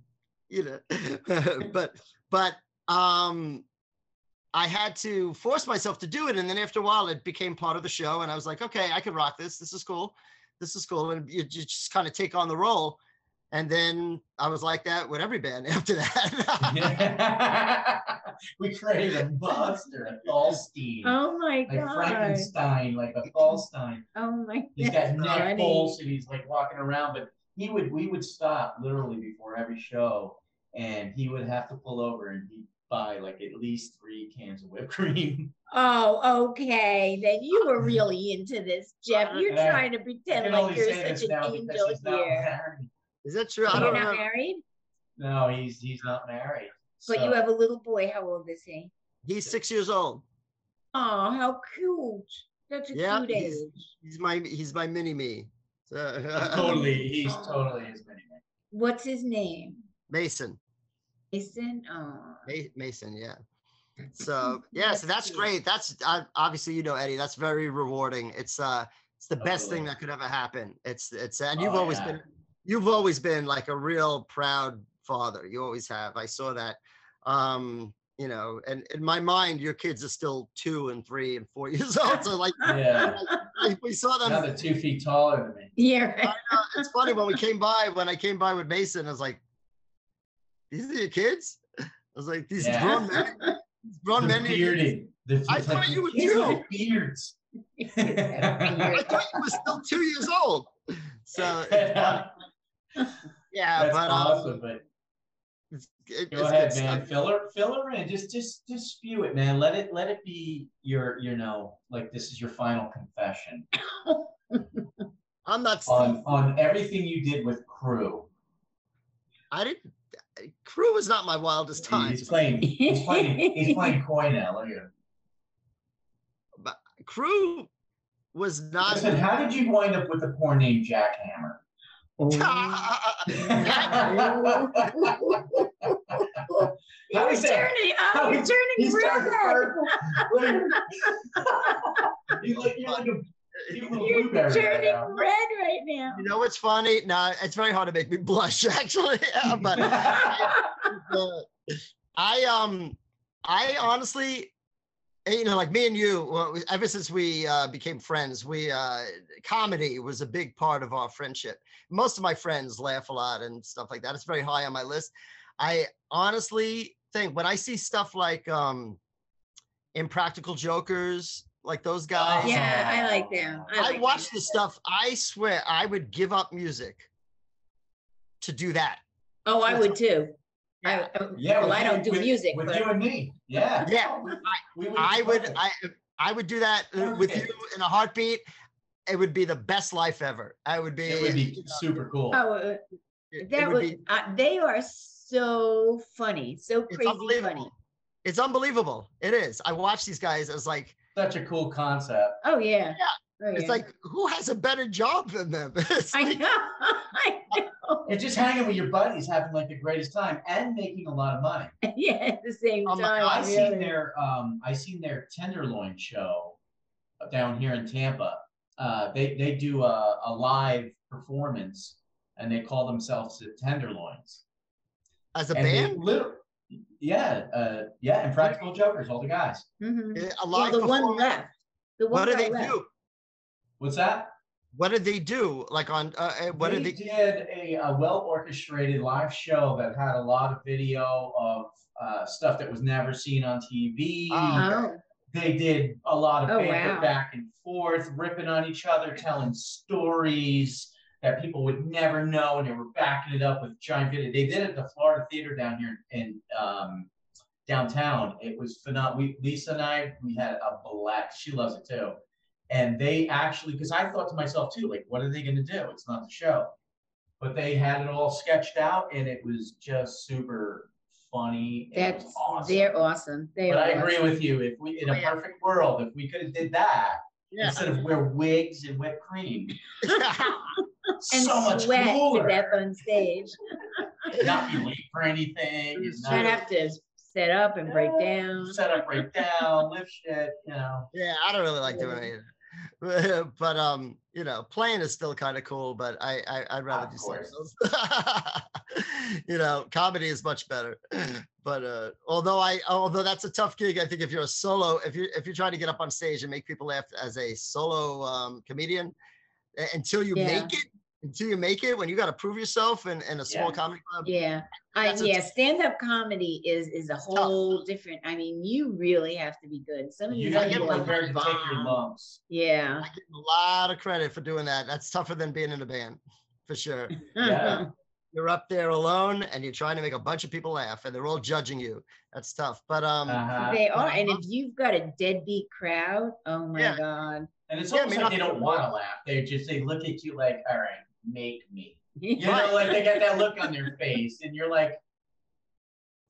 [0.49, 0.79] you know,
[1.73, 1.97] but
[2.31, 2.57] but
[2.89, 3.65] um
[4.55, 6.37] I had to force myself to do it.
[6.37, 8.21] And then after a while it became part of the show.
[8.21, 9.57] And I was like, okay, I can rock this.
[9.59, 10.15] This is cool.
[10.61, 11.11] This is cool.
[11.13, 12.99] And you ju- just kind of take on the role.
[13.53, 18.01] And then I was like that with every band after that.
[18.59, 21.03] we created a monster, a Thalstein.
[21.05, 21.75] Oh my god.
[21.75, 21.95] like god.
[22.09, 24.03] Frankenstein, like a Thalstein.
[24.17, 24.69] Oh my god.
[24.75, 25.63] He's got that's neck funny.
[25.63, 29.79] pulse and he's like walking around, but he would we would stop literally before every
[29.79, 30.39] show
[30.75, 34.63] and he would have to pull over and he'd buy like at least three cans
[34.63, 35.53] of whipped cream.
[35.75, 37.19] Oh, okay.
[37.23, 39.31] Then you were really into this, Jeff.
[39.33, 42.83] Uh, you're And I- trying to pretend like you're such an angel he's here.
[43.25, 43.29] Married.
[43.29, 43.67] Is that true?
[43.67, 44.13] I You're don't know.
[44.15, 44.57] married,
[45.19, 46.71] No, he's he's not married.
[47.09, 48.11] but you have a little boy.
[48.13, 48.91] How old is he?
[49.27, 50.23] He's six years old.
[50.95, 52.23] Oh, how cute.
[52.71, 53.85] That's a Yeah, cute he's- age.
[54.03, 55.49] He's my he's my mini me.
[55.87, 56.23] So-
[56.55, 57.09] totally.
[57.09, 58.41] He's totally his mini man.
[58.71, 59.77] What's his name?
[60.11, 60.59] Mason.
[61.33, 61.83] Mason?
[61.91, 62.37] Oh.
[62.47, 63.35] Ma- Mason, yeah.
[64.15, 65.65] So yeah, so that's great.
[65.67, 67.17] That's uh, obviously you know Eddie.
[67.17, 68.33] That's very rewarding.
[68.37, 68.87] It's uh,
[69.19, 70.75] it's the best thing that could ever happen.
[70.85, 72.07] It's it's and you've Oh, always yeah.
[72.13, 72.21] been
[72.65, 75.47] you've always been like a real proud father.
[75.47, 76.17] You always have.
[76.17, 76.77] I saw that.
[77.27, 81.49] Um, you know, and in my mind, your kids are still two and three and
[81.49, 82.23] four years old.
[82.23, 83.15] So like, Yeah.
[83.63, 84.31] like, we saw them.
[84.31, 85.71] Now they're two feet taller than me.
[85.77, 86.05] Yeah.
[86.27, 86.35] right.
[86.77, 89.41] It's funny when we came by when I came by with Mason, I was like,
[90.71, 92.81] "These are your kids?" I was like, "These Yeah.
[92.81, 93.37] grown men,
[93.83, 95.09] these grown The men." are your bearded.
[95.27, 96.65] The, I it's thought like you were kids with two.
[96.71, 97.37] beards.
[97.81, 100.67] I thought you were still two years old.
[101.25, 101.65] So
[103.53, 104.85] yeah, That's but awesome, um, but
[105.71, 106.99] it's, it, Go ahead, man.
[106.99, 107.09] stuff.
[107.09, 108.09] Fill her, fill her in.
[108.09, 109.59] Just, just, just spew it, man.
[109.59, 113.67] Let it, let it be your, you know, like this is your final confession
[115.47, 115.87] I'm not.
[115.89, 118.27] on, on everything you did with Crew.
[119.51, 119.93] I didn't.
[120.65, 122.11] Crew was not my wildest time.
[122.11, 124.55] He's playing, he's playing, he's playing coy now.
[124.55, 124.93] Look at him.
[126.59, 127.69] But Crew
[128.35, 128.95] was not.
[128.97, 131.57] Listen, how did you wind up with a poor name Jackhammer?
[132.19, 132.39] You
[137.19, 139.33] How were turning, how oh, you're turning He's turning red.
[139.33, 139.85] purple.
[142.43, 143.21] You're you're like a
[143.73, 145.09] cute little You're blueberry right turning now.
[145.11, 146.13] red right now.
[146.19, 147.03] you know what's funny?
[147.05, 149.19] No, it's very hard to make me blush, actually.
[149.61, 151.41] but uh,
[152.17, 152.97] I um
[153.45, 154.53] I honestly
[155.27, 159.03] you know like me and you well, ever since we uh, became friends we uh
[159.45, 161.59] comedy was a big part of our friendship
[161.91, 164.73] most of my friends laugh a lot and stuff like that it's very high on
[164.73, 165.13] my list
[165.59, 168.99] I honestly think when I see stuff like um
[169.95, 173.65] impractical jokers like those guys Yeah, I like them.
[173.73, 174.31] I like watch them.
[174.35, 177.09] the stuff I swear I would give up music
[178.41, 178.99] to do that
[179.47, 180.29] Oh, I would too.
[180.85, 183.87] I, I- Yeah, well, I don't do with- music, With but you and me, yeah.
[183.89, 184.19] Yeah,
[184.77, 185.59] We I would, perfect.
[185.59, 185.71] I,
[186.19, 188.41] I would do that uh, with you in a heartbeat.
[189.11, 190.57] It would be the best life ever.
[190.67, 191.05] I would be.
[191.05, 192.33] It would be you know, super cool.
[192.35, 192.81] oh, uh, it-
[193.35, 197.11] it that would would, be- uh, they are so funny, so It's crazy funny.
[197.21, 197.73] unbelievable.
[198.25, 199.09] It's unbelievable.
[199.21, 199.61] It is.
[199.65, 202.35] I watch these guys as like, Such a cool concept.
[202.45, 202.95] Oh, yeah.
[203.45, 205.73] Oh, it's like, who has a better job than them?
[205.77, 206.47] It's I like- know.
[207.15, 208.07] I know.
[208.09, 211.35] And just hanging with your buddies, having like the greatest time, and making a lot
[211.35, 211.67] of money.
[211.97, 213.27] Yeah, at the same my time.
[213.27, 213.55] I really.
[213.55, 216.59] seen their um I seen their tenderloin show
[217.31, 218.39] down here in Tampa.
[218.79, 221.97] Uh, they they do a, a live performance
[222.39, 224.45] and they call themselves the Tenderloins.
[225.35, 226.27] as a And band, lit-
[227.01, 229.63] yeah, uh, yeah, and Practical Jokers, all the guys.
[229.83, 230.17] Mm-hmm.
[230.17, 231.49] a Well, live the one left.
[231.99, 232.71] The one What do they left.
[232.71, 232.85] do?
[233.83, 234.29] What's that?
[234.77, 235.67] What did they do?
[235.69, 237.05] Like on, uh, uh, what they did they?
[237.05, 241.67] did a, a well orchestrated live show that had a lot of video of
[242.01, 244.29] uh, stuff that was never seen on TV.
[244.31, 244.95] Oh,
[245.35, 247.01] They did a lot of Oh, banter wow.
[247.01, 250.93] back and forth, ripping on each other, telling stories
[251.23, 254.31] that people would never know, and they were backing it up with giant video.
[254.31, 257.11] They did it at the Florida Theater down here in um,
[257.67, 258.37] downtown.
[258.41, 259.19] It was phenomenal.
[259.19, 261.41] We, Lisa and I, we had a blast.
[261.41, 262.13] She loves it too.
[262.73, 265.63] And they actually, because I thought to myself too, like, what are they going to
[265.63, 265.85] do?
[265.91, 266.69] It's not the show.
[267.41, 270.91] But they had it all sketched out, and it was just super
[271.31, 271.91] funny.
[271.95, 272.75] That's, awesome.
[272.75, 273.49] they're awesome.
[273.57, 274.31] They But are I agree awesome.
[274.31, 274.61] with you.
[274.61, 275.31] If we, in a Oh, yeah.
[275.35, 277.17] perfect world, if we could have did that
[277.51, 277.67] Yeah.
[277.69, 279.69] instead of wear wigs and whipped cream,
[281.33, 282.49] And so much sweat to cooler.
[282.49, 283.51] death on stage.
[284.45, 285.97] Not be late for anything.
[285.97, 288.73] and Not Not not have to set up and break down.
[288.73, 290.51] Set up, break down, lift shit.
[290.67, 291.09] You know.
[291.13, 292.23] Yeah, I don't really like doing Yeah.
[292.23, 292.41] any it.
[293.59, 297.05] But, um, you know, playing is still kind of cool, but I, I I'd rather
[297.07, 297.51] Of do something
[299.49, 300.97] you know, comedy is much better.
[301.65, 304.97] But uh, although I although that's a tough gig, I think if you're a solo,
[305.07, 307.39] if you if you're trying to get up on stage and make people laugh as
[307.39, 309.15] a solo um, comedian,
[309.95, 310.45] until you Yeah.
[310.45, 310.85] make it,
[311.23, 313.75] until you make it, when you got to prove yourself in, in a small Yeah.
[313.75, 314.63] comedy club, Yeah,
[314.97, 319.35] I, That's a- yeah, stand-up comedy is, is a whole different, I mean, you really
[319.37, 320.13] have to be good.
[320.13, 322.41] Some of You these gotta get get people are prepared to take your lumps.
[322.49, 323.03] Yeah.
[323.05, 324.87] I give a lot of credit for doing that.
[324.87, 326.19] That's tougher than being in a band,
[326.67, 327.09] for sure.
[327.37, 327.87] Yeah.
[328.35, 331.15] you're up there alone and you're trying to make a bunch of people laugh and
[331.15, 332.03] they're all judging you.
[332.33, 332.83] That's tough.
[332.89, 333.71] But um Uh-huh.
[333.73, 336.97] They are, and if you've got a deadbeat crowd, oh my Yeah.
[336.97, 337.47] god.
[337.71, 339.19] And it's Yeah, I almost mean, like they don't want to laugh.
[339.27, 341.97] They just they look at you like, all right, make me.
[342.21, 342.67] You Right.
[342.69, 344.93] know, like they got that look on their face, and you're like,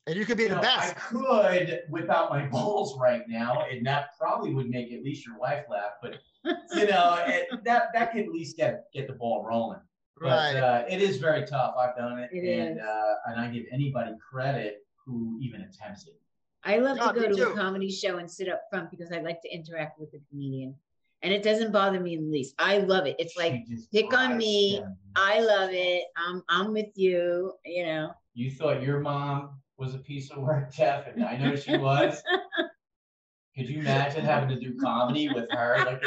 [0.06, 0.90] and you could be you the know, best.
[0.96, 5.26] I could whip out my balls right now, and that probably would make at least
[5.26, 5.92] your wife laugh.
[6.00, 9.80] But you know, it, that that could at least get get the ball rolling.
[10.20, 10.56] But Right.
[10.56, 11.74] uh, it is very tough.
[11.76, 12.84] I've done it, It and is.
[12.84, 16.14] uh, and I give anybody credit who even attempts it.
[16.64, 17.50] I love No, to go to too.
[17.50, 20.76] a comedy show and sit up front because I like to interact with the comedian.
[21.22, 22.54] And it doesn't bother me in the least.
[22.58, 23.16] I love it.
[23.18, 24.80] It's like, pick on me.
[24.80, 26.04] them I love it.
[26.16, 28.10] I'm I'm with you, you know.
[28.34, 32.22] You thought your mom was a piece of work, Jeff, and I know she was.
[33.56, 35.76] Could you imagine having to do comedy with her?
[35.84, 36.02] Like,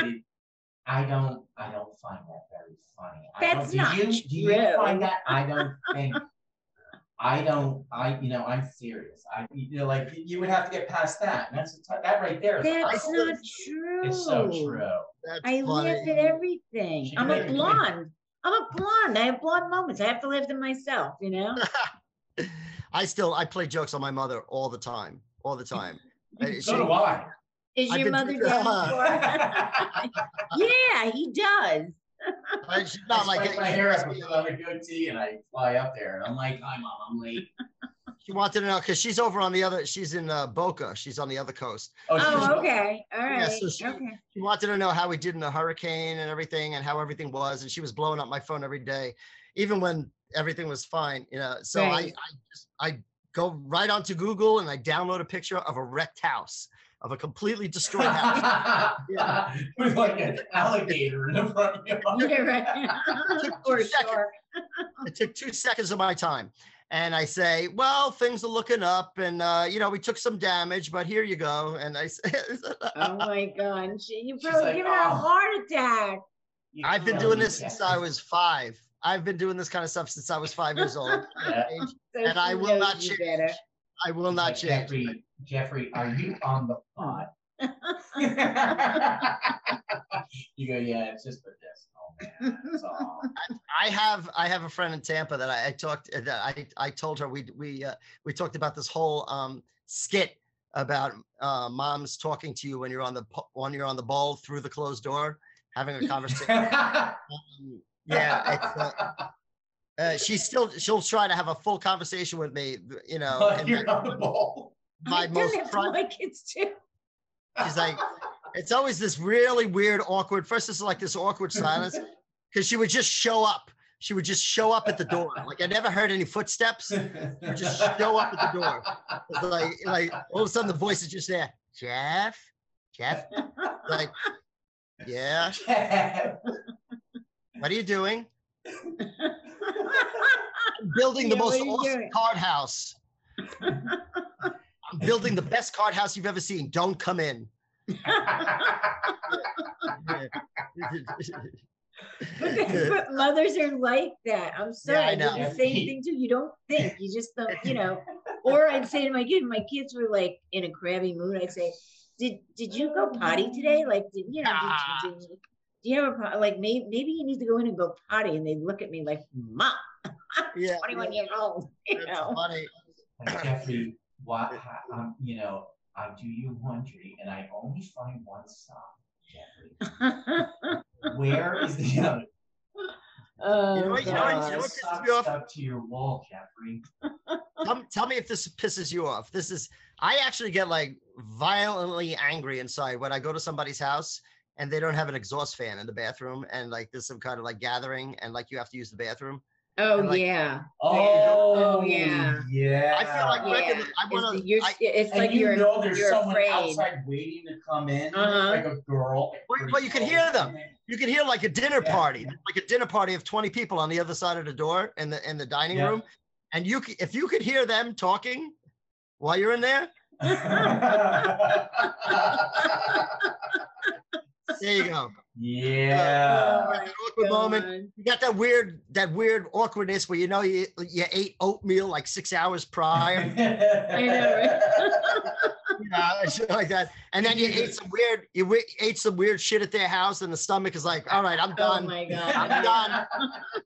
[0.87, 3.21] I don't, I don't find that very funny.
[3.35, 4.75] I don't- That's do not you, Do you true.
[4.77, 5.19] find that?
[5.27, 6.15] I don't think.
[7.19, 7.85] I don't.
[7.93, 9.23] I, you know, I'm serious.
[9.35, 11.49] I, you know, like you would have to get past that.
[11.49, 12.61] And that's a t- that right there.
[12.61, 13.41] That's high not level.
[13.65, 14.01] true.
[14.07, 14.79] It's so true.
[15.23, 17.05] That's I laugh at everything.
[17.05, 18.11] She I'm a made me- blonde.
[18.43, 19.17] I'm a blonde.
[19.17, 20.01] I have blonde moments.
[20.01, 21.55] I have to laugh at myself, you know?
[22.93, 25.21] I still I play jokes on my mother all the time.
[25.43, 25.99] All the time.
[26.41, 27.25] So she- do I.
[27.77, 28.89] Is I've your been mother doing- down
[30.57, 31.83] yeah, he does.
[32.69, 35.17] And she's I not like spike my hair up and put on a goatee, and
[35.17, 37.49] I fly up there, and I'm like, "Hi, mom, I'm late."
[38.19, 40.95] she wanted to know because she's over on the other she's in uh, Boca.
[40.95, 41.93] She's on the other coast.
[42.09, 43.05] Oh, she's- okay.
[43.13, 43.39] All right.
[43.39, 44.09] Yeah, so she- okay.
[44.33, 47.31] She wanted to know how we did in the hurricane and everything and how everything
[47.31, 47.61] was.
[47.61, 49.13] And she was blowing up my phone every day,
[49.55, 51.57] even when everything was fine, you know.
[51.61, 52.11] So I, I
[52.51, 52.97] just I
[53.33, 56.67] go right onto Google and I download a picture of a wrecked house,
[57.05, 58.97] of a completely destroyed house.
[59.09, 59.55] Yeah.
[59.77, 62.01] With like an alligator in the front yard.
[62.19, 62.89] Yeah, right.
[63.65, 64.09] or Two seconds.
[64.11, 64.27] shark.
[65.05, 66.51] it took two seconds of my time.
[66.91, 70.37] And I say, well, things are looking up, and uh, you know, we took some
[70.37, 71.77] damage, but here you go.
[71.79, 72.31] And I say,
[72.95, 74.01] Oh my god.
[74.01, 76.19] She, you She's probably like, given her a "Oh." heart attack.
[76.73, 78.79] You I've been doing this since I was five.
[79.03, 81.23] I've been doing this kind of stuff since I was five years old.
[81.47, 81.63] Yeah.
[82.15, 83.19] So And I will not change.
[83.19, 83.49] better.
[84.05, 84.89] I will not like, change.
[84.89, 87.33] Jeffrey, Jeffrey, are you on the pot?
[90.55, 91.87] you go, yeah, it's just for this.
[91.97, 93.21] Oh man, that's all.
[93.81, 96.89] I have I have a friend in Tampa that I, I talked that I I
[96.89, 100.37] told her we we uh, we talked about this whole um skit
[100.73, 104.35] about uh, moms talking to you when you're on the when you're on the ball
[104.35, 105.39] through the closed door
[105.75, 106.51] having a conversation.
[106.51, 108.91] Um, yeah, it's, uh,
[109.97, 112.77] uh, she's still she'll try to have a full conversation with me.
[113.07, 114.75] You know, Like and you're on the ball.
[115.05, 115.91] my I've done most that to private.
[115.93, 116.71] my kids too.
[117.63, 117.97] She's like,
[118.53, 120.45] it's always this really weird, awkward.
[120.45, 121.97] First, it's like this awkward silence
[122.53, 123.71] because she would just show up.
[123.99, 125.31] She would just show up at the door.
[125.47, 126.91] Like I never heard any footsteps.
[126.91, 128.83] You just show up at the door.
[129.29, 131.49] It's like, like all of a sudden the voice is just there.
[131.79, 132.37] Jeff,
[132.93, 133.23] Jeff,
[133.89, 134.09] like,
[135.07, 135.51] yeah.
[135.65, 136.35] Jeff.
[137.59, 138.25] What are you doing?
[140.95, 142.09] Building the Yeah, most awesome doing?
[142.13, 142.95] card house.
[143.61, 146.69] I'm building the best card house you've ever seen.
[146.69, 147.47] Don't come in.
[152.39, 154.53] But, the- but mothers are like that.
[154.59, 154.97] I'm sorry.
[154.99, 155.37] I I, know.
[155.37, 156.15] the same thing too.
[156.15, 156.95] You don't think.
[156.99, 158.01] You just don't, you know.
[158.43, 161.41] Or I'd say to my kids, my kids were like in a crabby mood.
[161.41, 161.73] I'd say,
[162.19, 163.85] Did did you go potty today?
[163.85, 164.51] Like, did you know,
[165.03, 165.37] did, did, did,
[165.85, 167.93] do you have a pot- like maybe maybe you need to go in and go
[168.09, 168.35] potty?
[168.35, 169.71] And they look at me like, Mom,
[170.55, 171.69] yeah, 21 years old.
[171.87, 172.33] You that's know.
[172.33, 172.65] funny.
[173.25, 178.21] Like, Jeffrey, why, how- um, you know, I do your laundry and I only find
[178.25, 178.95] one sock,
[179.31, 180.81] Jeffrey.
[181.17, 182.23] Where is the other?
[183.41, 185.25] oh, You know what- you know what- you know what- pisses me off?
[185.25, 186.81] stuck to your wall, Jeffrey.
[187.63, 189.31] Tell, tell me if this pisses you off.
[189.31, 189.69] This is
[190.01, 194.19] I actually get like violently angry inside when I go to somebody's house
[194.57, 197.37] and they don't have an exhaust fan in the bathroom and like there's some kind
[197.39, 199.41] of like gathering and like you have to use the bathroom.
[199.77, 200.61] Oh like- yeah.
[200.81, 202.39] Oh, yeah.
[202.49, 202.95] Yeah.
[202.97, 203.73] I feel like Yeah.
[203.77, 206.31] Rick I wanna- it's, you're, I- it's And like you you're, know there's you're someone
[206.37, 206.49] afraid.
[206.49, 208.49] outside waiting to come in, Uh-huh.
[208.51, 209.33] like a girl.
[209.49, 210.55] Well, well, you can hear them.
[210.87, 211.91] You can hear like a dinner Yeah.
[211.93, 214.93] party, like a dinner party of 20 people on the other side of the door
[214.95, 215.89] in the in the dining Yeah.
[215.89, 216.03] room.
[216.53, 218.53] And you if you could hear them talking
[219.17, 219.89] while you're in there,
[224.61, 225.11] there you go.
[225.39, 226.65] yeah.
[226.69, 227.91] Like an awkward moment.
[227.97, 232.07] You got that weird, that weird awkwardness where you know you you ate oatmeal like
[232.07, 233.19] six hours prior.
[233.89, 236.91] I know, know, and shit like that.
[237.13, 240.21] And then you ate some weird, you wi- ate some weird shit at their house,
[240.21, 241.85] and the stomach is like, all right, I'm done.
[241.85, 242.09] Oh done.
[242.09, 243.07] my I'm done.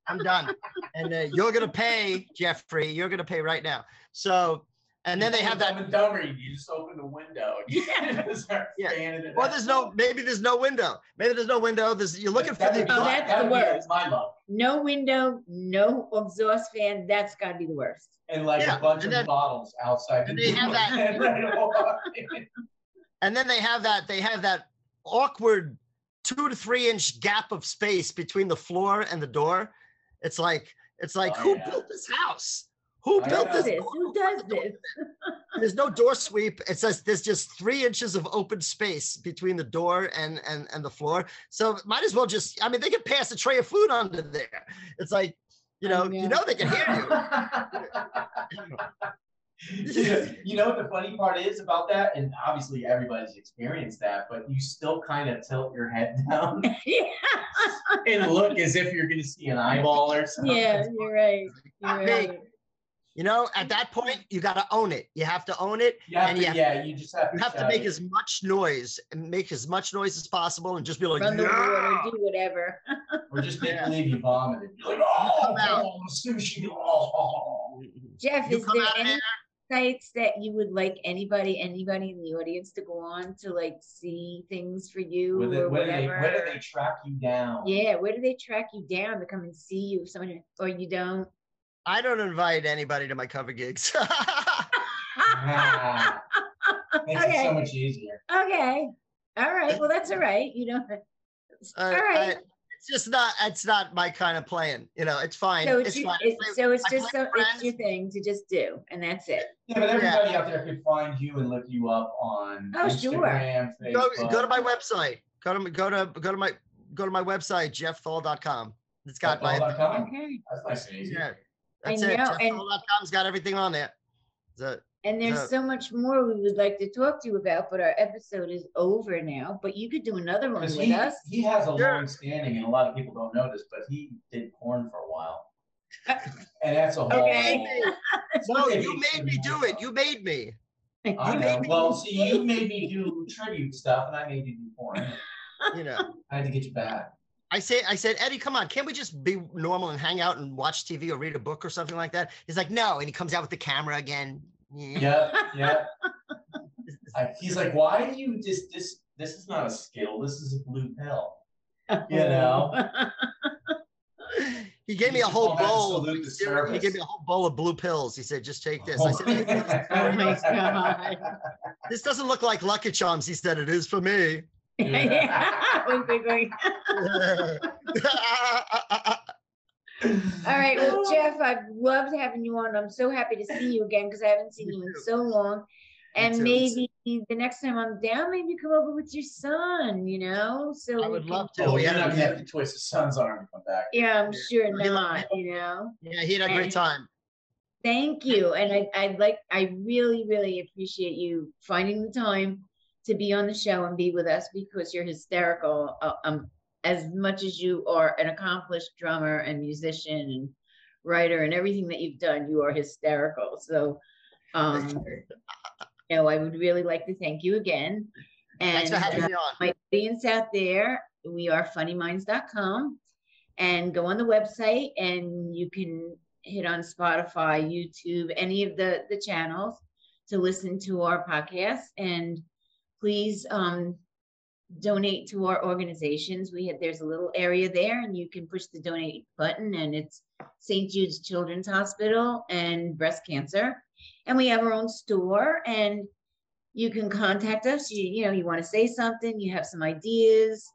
[0.07, 0.55] I'm done.
[0.95, 2.89] And uh, you're gonna pay, Jeffrey.
[2.91, 3.86] You're gonna pay right now.
[4.11, 4.65] So,
[5.06, 5.70] and then they have that.
[5.76, 7.56] Dumb and Dumber, you just open the window.
[7.70, 7.86] You
[8.28, 9.22] just start Yeah.
[9.36, 9.91] Well, there's no.
[9.95, 10.95] Maybe there's no window.
[11.18, 11.93] Maybe there's no window.
[11.93, 12.84] There's you're looking for That the.
[12.84, 13.88] Oh, that's that the would be worst.
[13.89, 14.34] My love.
[14.47, 17.08] No window, no exhaust fan.
[17.08, 18.10] That's got to be the worst.
[18.30, 20.28] And like Yeah, a bunch and of then- bottles outside.
[20.30, 20.91] and the they have that-
[22.16, 22.47] then
[23.22, 24.08] and then they have that.
[24.08, 24.68] They have that
[25.06, 25.78] awkward
[26.24, 29.72] two to three inch gap of space between the floor and the door.
[30.22, 31.70] It's like it's like Oh, who yeah.
[31.70, 32.66] built this house?
[33.04, 33.66] Who I built this?
[33.66, 33.84] this?
[33.93, 34.74] Who does this?
[35.60, 36.62] There's no door sweep.
[36.70, 40.84] It says there's just three inches of open space between the door and and and
[40.84, 41.26] the floor.
[41.50, 42.64] So might as well just.
[42.64, 44.66] I mean, they could pass a tray of food under there.
[45.00, 45.36] It's like,
[45.82, 46.22] you I know, know.
[46.22, 46.86] you know they can hear
[49.72, 52.16] you, you know what the funny part is about that?
[52.16, 57.04] And obviously everybody's experienced that, but you still kind of tilt your head down yeah,
[58.08, 60.56] and look as if you're gonna see an eyeball or something.
[60.56, 61.47] yeah, you're right.
[61.82, 62.39] You're right.
[63.20, 65.09] You know, at that point, you got to own it.
[65.13, 65.97] You have to own it.
[66.07, 67.67] You have And to, you have- yeah, you just have to, You have to shout
[67.67, 67.88] make it.
[67.88, 71.36] as much noise and make as much noise as possible, and just be like, Run
[71.36, 72.80] the water, "Yeah!" do whatever.
[73.34, 74.70] or just make believe you vomited.
[74.78, 75.84] You're like, oh, Come out.
[75.84, 76.65] oh, sushi.
[76.72, 77.84] Oh, oh, oh.
[78.17, 79.20] Jeff, You is there any there,
[79.70, 83.76] sites that you would like anybody, anybody in the audience to go on to like
[83.82, 86.22] see things for you Where, or they, where, do they, whatever?
[86.22, 87.67] where do they track you down?
[87.67, 90.05] Yeah, where do they track you down to come and see you?
[90.05, 91.28] Someone or you don't.
[91.89, 93.95] I don't invite anybody to my cover gigs.
[95.21, 96.21] Ah,
[97.05, 97.53] makes it so Okay.
[97.53, 98.21] much easier.
[98.31, 98.89] Okay.
[99.37, 99.77] All right.
[99.79, 100.51] Well, that's all right.
[100.53, 100.81] You know.
[100.89, 102.37] Uh, All right.
[102.37, 102.41] I-
[102.77, 103.33] it's just not.
[103.43, 104.87] It's not my kind of playing.
[104.95, 105.67] You know, it's fine.
[105.67, 106.19] So it's it's, you- fine.
[106.21, 108.79] it- I- so it's I just play so with it's your thing to just do,
[108.91, 109.47] and that's it.
[109.67, 113.11] Yeah, but everybody out there could find you and look you up on Oh, sure.
[113.13, 113.93] Instagram, Facebook.
[113.93, 115.17] go go to my website.
[115.43, 116.51] Go to go to go to my
[116.93, 118.73] go to my website jeffthal.com.
[119.05, 120.03] It's got my Football.com.
[120.03, 120.39] Okay.
[120.49, 121.13] That's nice and easy.
[121.15, 121.31] yeah.
[121.86, 122.17] I That's it.
[122.17, 123.91] know, and- Jeffthal.com's got everything on there.
[124.55, 125.45] So, And there's Yeah.
[125.45, 128.67] so much more we would like to talk to you about, but our episode is
[128.75, 129.57] over now.
[129.63, 131.13] But you could do another one with he, us.
[131.30, 131.93] he has a Sure.
[131.93, 134.97] long standing, and a lot of people don't know this, but he did porn for
[134.97, 135.45] a while.
[136.61, 137.13] And that's a whole.
[137.13, 137.65] Okay.
[138.49, 139.80] no, you made me do it.
[139.80, 140.51] You made me.
[141.05, 141.39] I You know.
[141.39, 144.69] made me- Well, see, you made me do tribute stuff, and I made you do
[144.77, 145.07] porn.
[145.77, 146.15] You know.
[146.30, 147.13] I had to get you back.
[147.52, 150.38] I say, I said, Eddie, come on, can't we just be normal and hang out
[150.38, 152.32] and watch TV or read a book or something like that?
[152.45, 154.41] He's like, no, and he comes out with the camera again.
[154.76, 155.32] Yeah.
[155.56, 155.86] Yeah.
[157.16, 158.97] I, he's like, why do you just this?
[159.18, 160.22] This is not a skill.
[160.22, 161.34] This is a blue pill.
[162.10, 162.72] You know.
[164.88, 165.97] He gave me a whole bowl.
[165.97, 166.16] Of,
[166.72, 168.16] he gave me a whole bowl of blue pills.
[168.16, 169.02] He said, just take this.
[169.02, 171.38] I oh said, oh my god.
[171.89, 173.26] this doesn't look like Lucky Charms.
[173.26, 174.43] He said, it is for me.
[174.86, 175.84] yeah.
[180.47, 182.73] All right, well, Jeff, I've loved having you on.
[182.75, 185.65] I'm so happy to see you again because I haven't seen you in so long.
[186.15, 190.73] And maybe the next time I'm down, maybe come over with your son, you know?
[190.75, 191.65] So I we would can- love to.
[191.65, 193.86] Oh, We you're had not gonna have to twist his son's arm to come back.
[193.91, 194.39] Yeah, I'm Yeah.
[194.49, 195.91] sure We love not, you know?
[196.01, 197.07] Yeah, he had a great time.
[197.84, 198.53] Thank you.
[198.53, 202.63] And I, I'd like, I really, really appreciate you finding the time
[203.10, 205.97] to be on the show and be with us because you're hysterical.
[206.01, 206.49] Uh, um,
[206.84, 210.49] as much as you are an accomplished drummer and musician and
[211.03, 213.57] writer and everything that you've done, you are hysterical.
[213.60, 213.99] So,
[214.53, 215.03] um,
[216.10, 218.07] you know, I would really like to thank you again.
[218.60, 219.53] Thanks And for having uh, me on.
[219.60, 222.99] my audience out there, we are funnyminds.com
[223.57, 229.03] and go on the website and you can hit on Spotify, YouTube, any of the
[229.10, 229.78] the channels
[230.30, 232.39] to listen to our podcast and
[233.00, 233.95] please um
[234.80, 236.52] donate to our organizations.
[236.52, 239.95] We have, there's a little area there and you can push the donate button and
[239.95, 240.22] it's
[240.60, 240.89] St.
[240.89, 243.82] Jude's Children's Hospital and breast cancer.
[244.28, 246.08] And we have our own store and
[246.74, 247.89] you can contact us.
[247.89, 250.72] You, you know, you want to say something, you have some ideas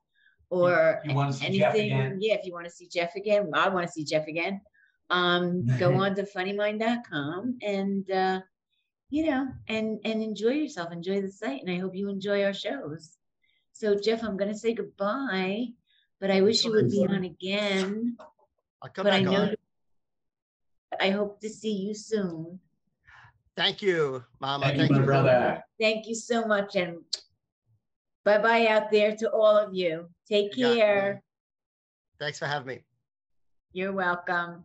[0.50, 1.00] or
[1.52, 2.18] You Jeff anything.
[2.20, 4.60] Yeah, if you want to see Jeff again, I want to see Jeff again.
[5.10, 8.40] Um, go on to funnymind.com and uh,
[9.14, 12.52] you know, and and enjoy yourself, enjoy the site, and I hope you enjoy our
[12.52, 13.16] shows.
[13.70, 15.68] So Jeff, I'm gonna say goodbye,
[16.20, 18.16] but I wish you would be on again.
[18.82, 19.54] I'll come But I back know on.
[20.98, 22.58] I hope to see you soon.
[23.56, 24.74] Thank you, Mama.
[24.74, 25.62] Thank you, my brother.
[25.78, 26.98] Thank you so much and
[28.24, 30.10] bye bye out there to all of you.
[30.28, 31.22] Take You care.
[32.18, 32.78] Thanks for having me.
[33.72, 34.64] You're welcome.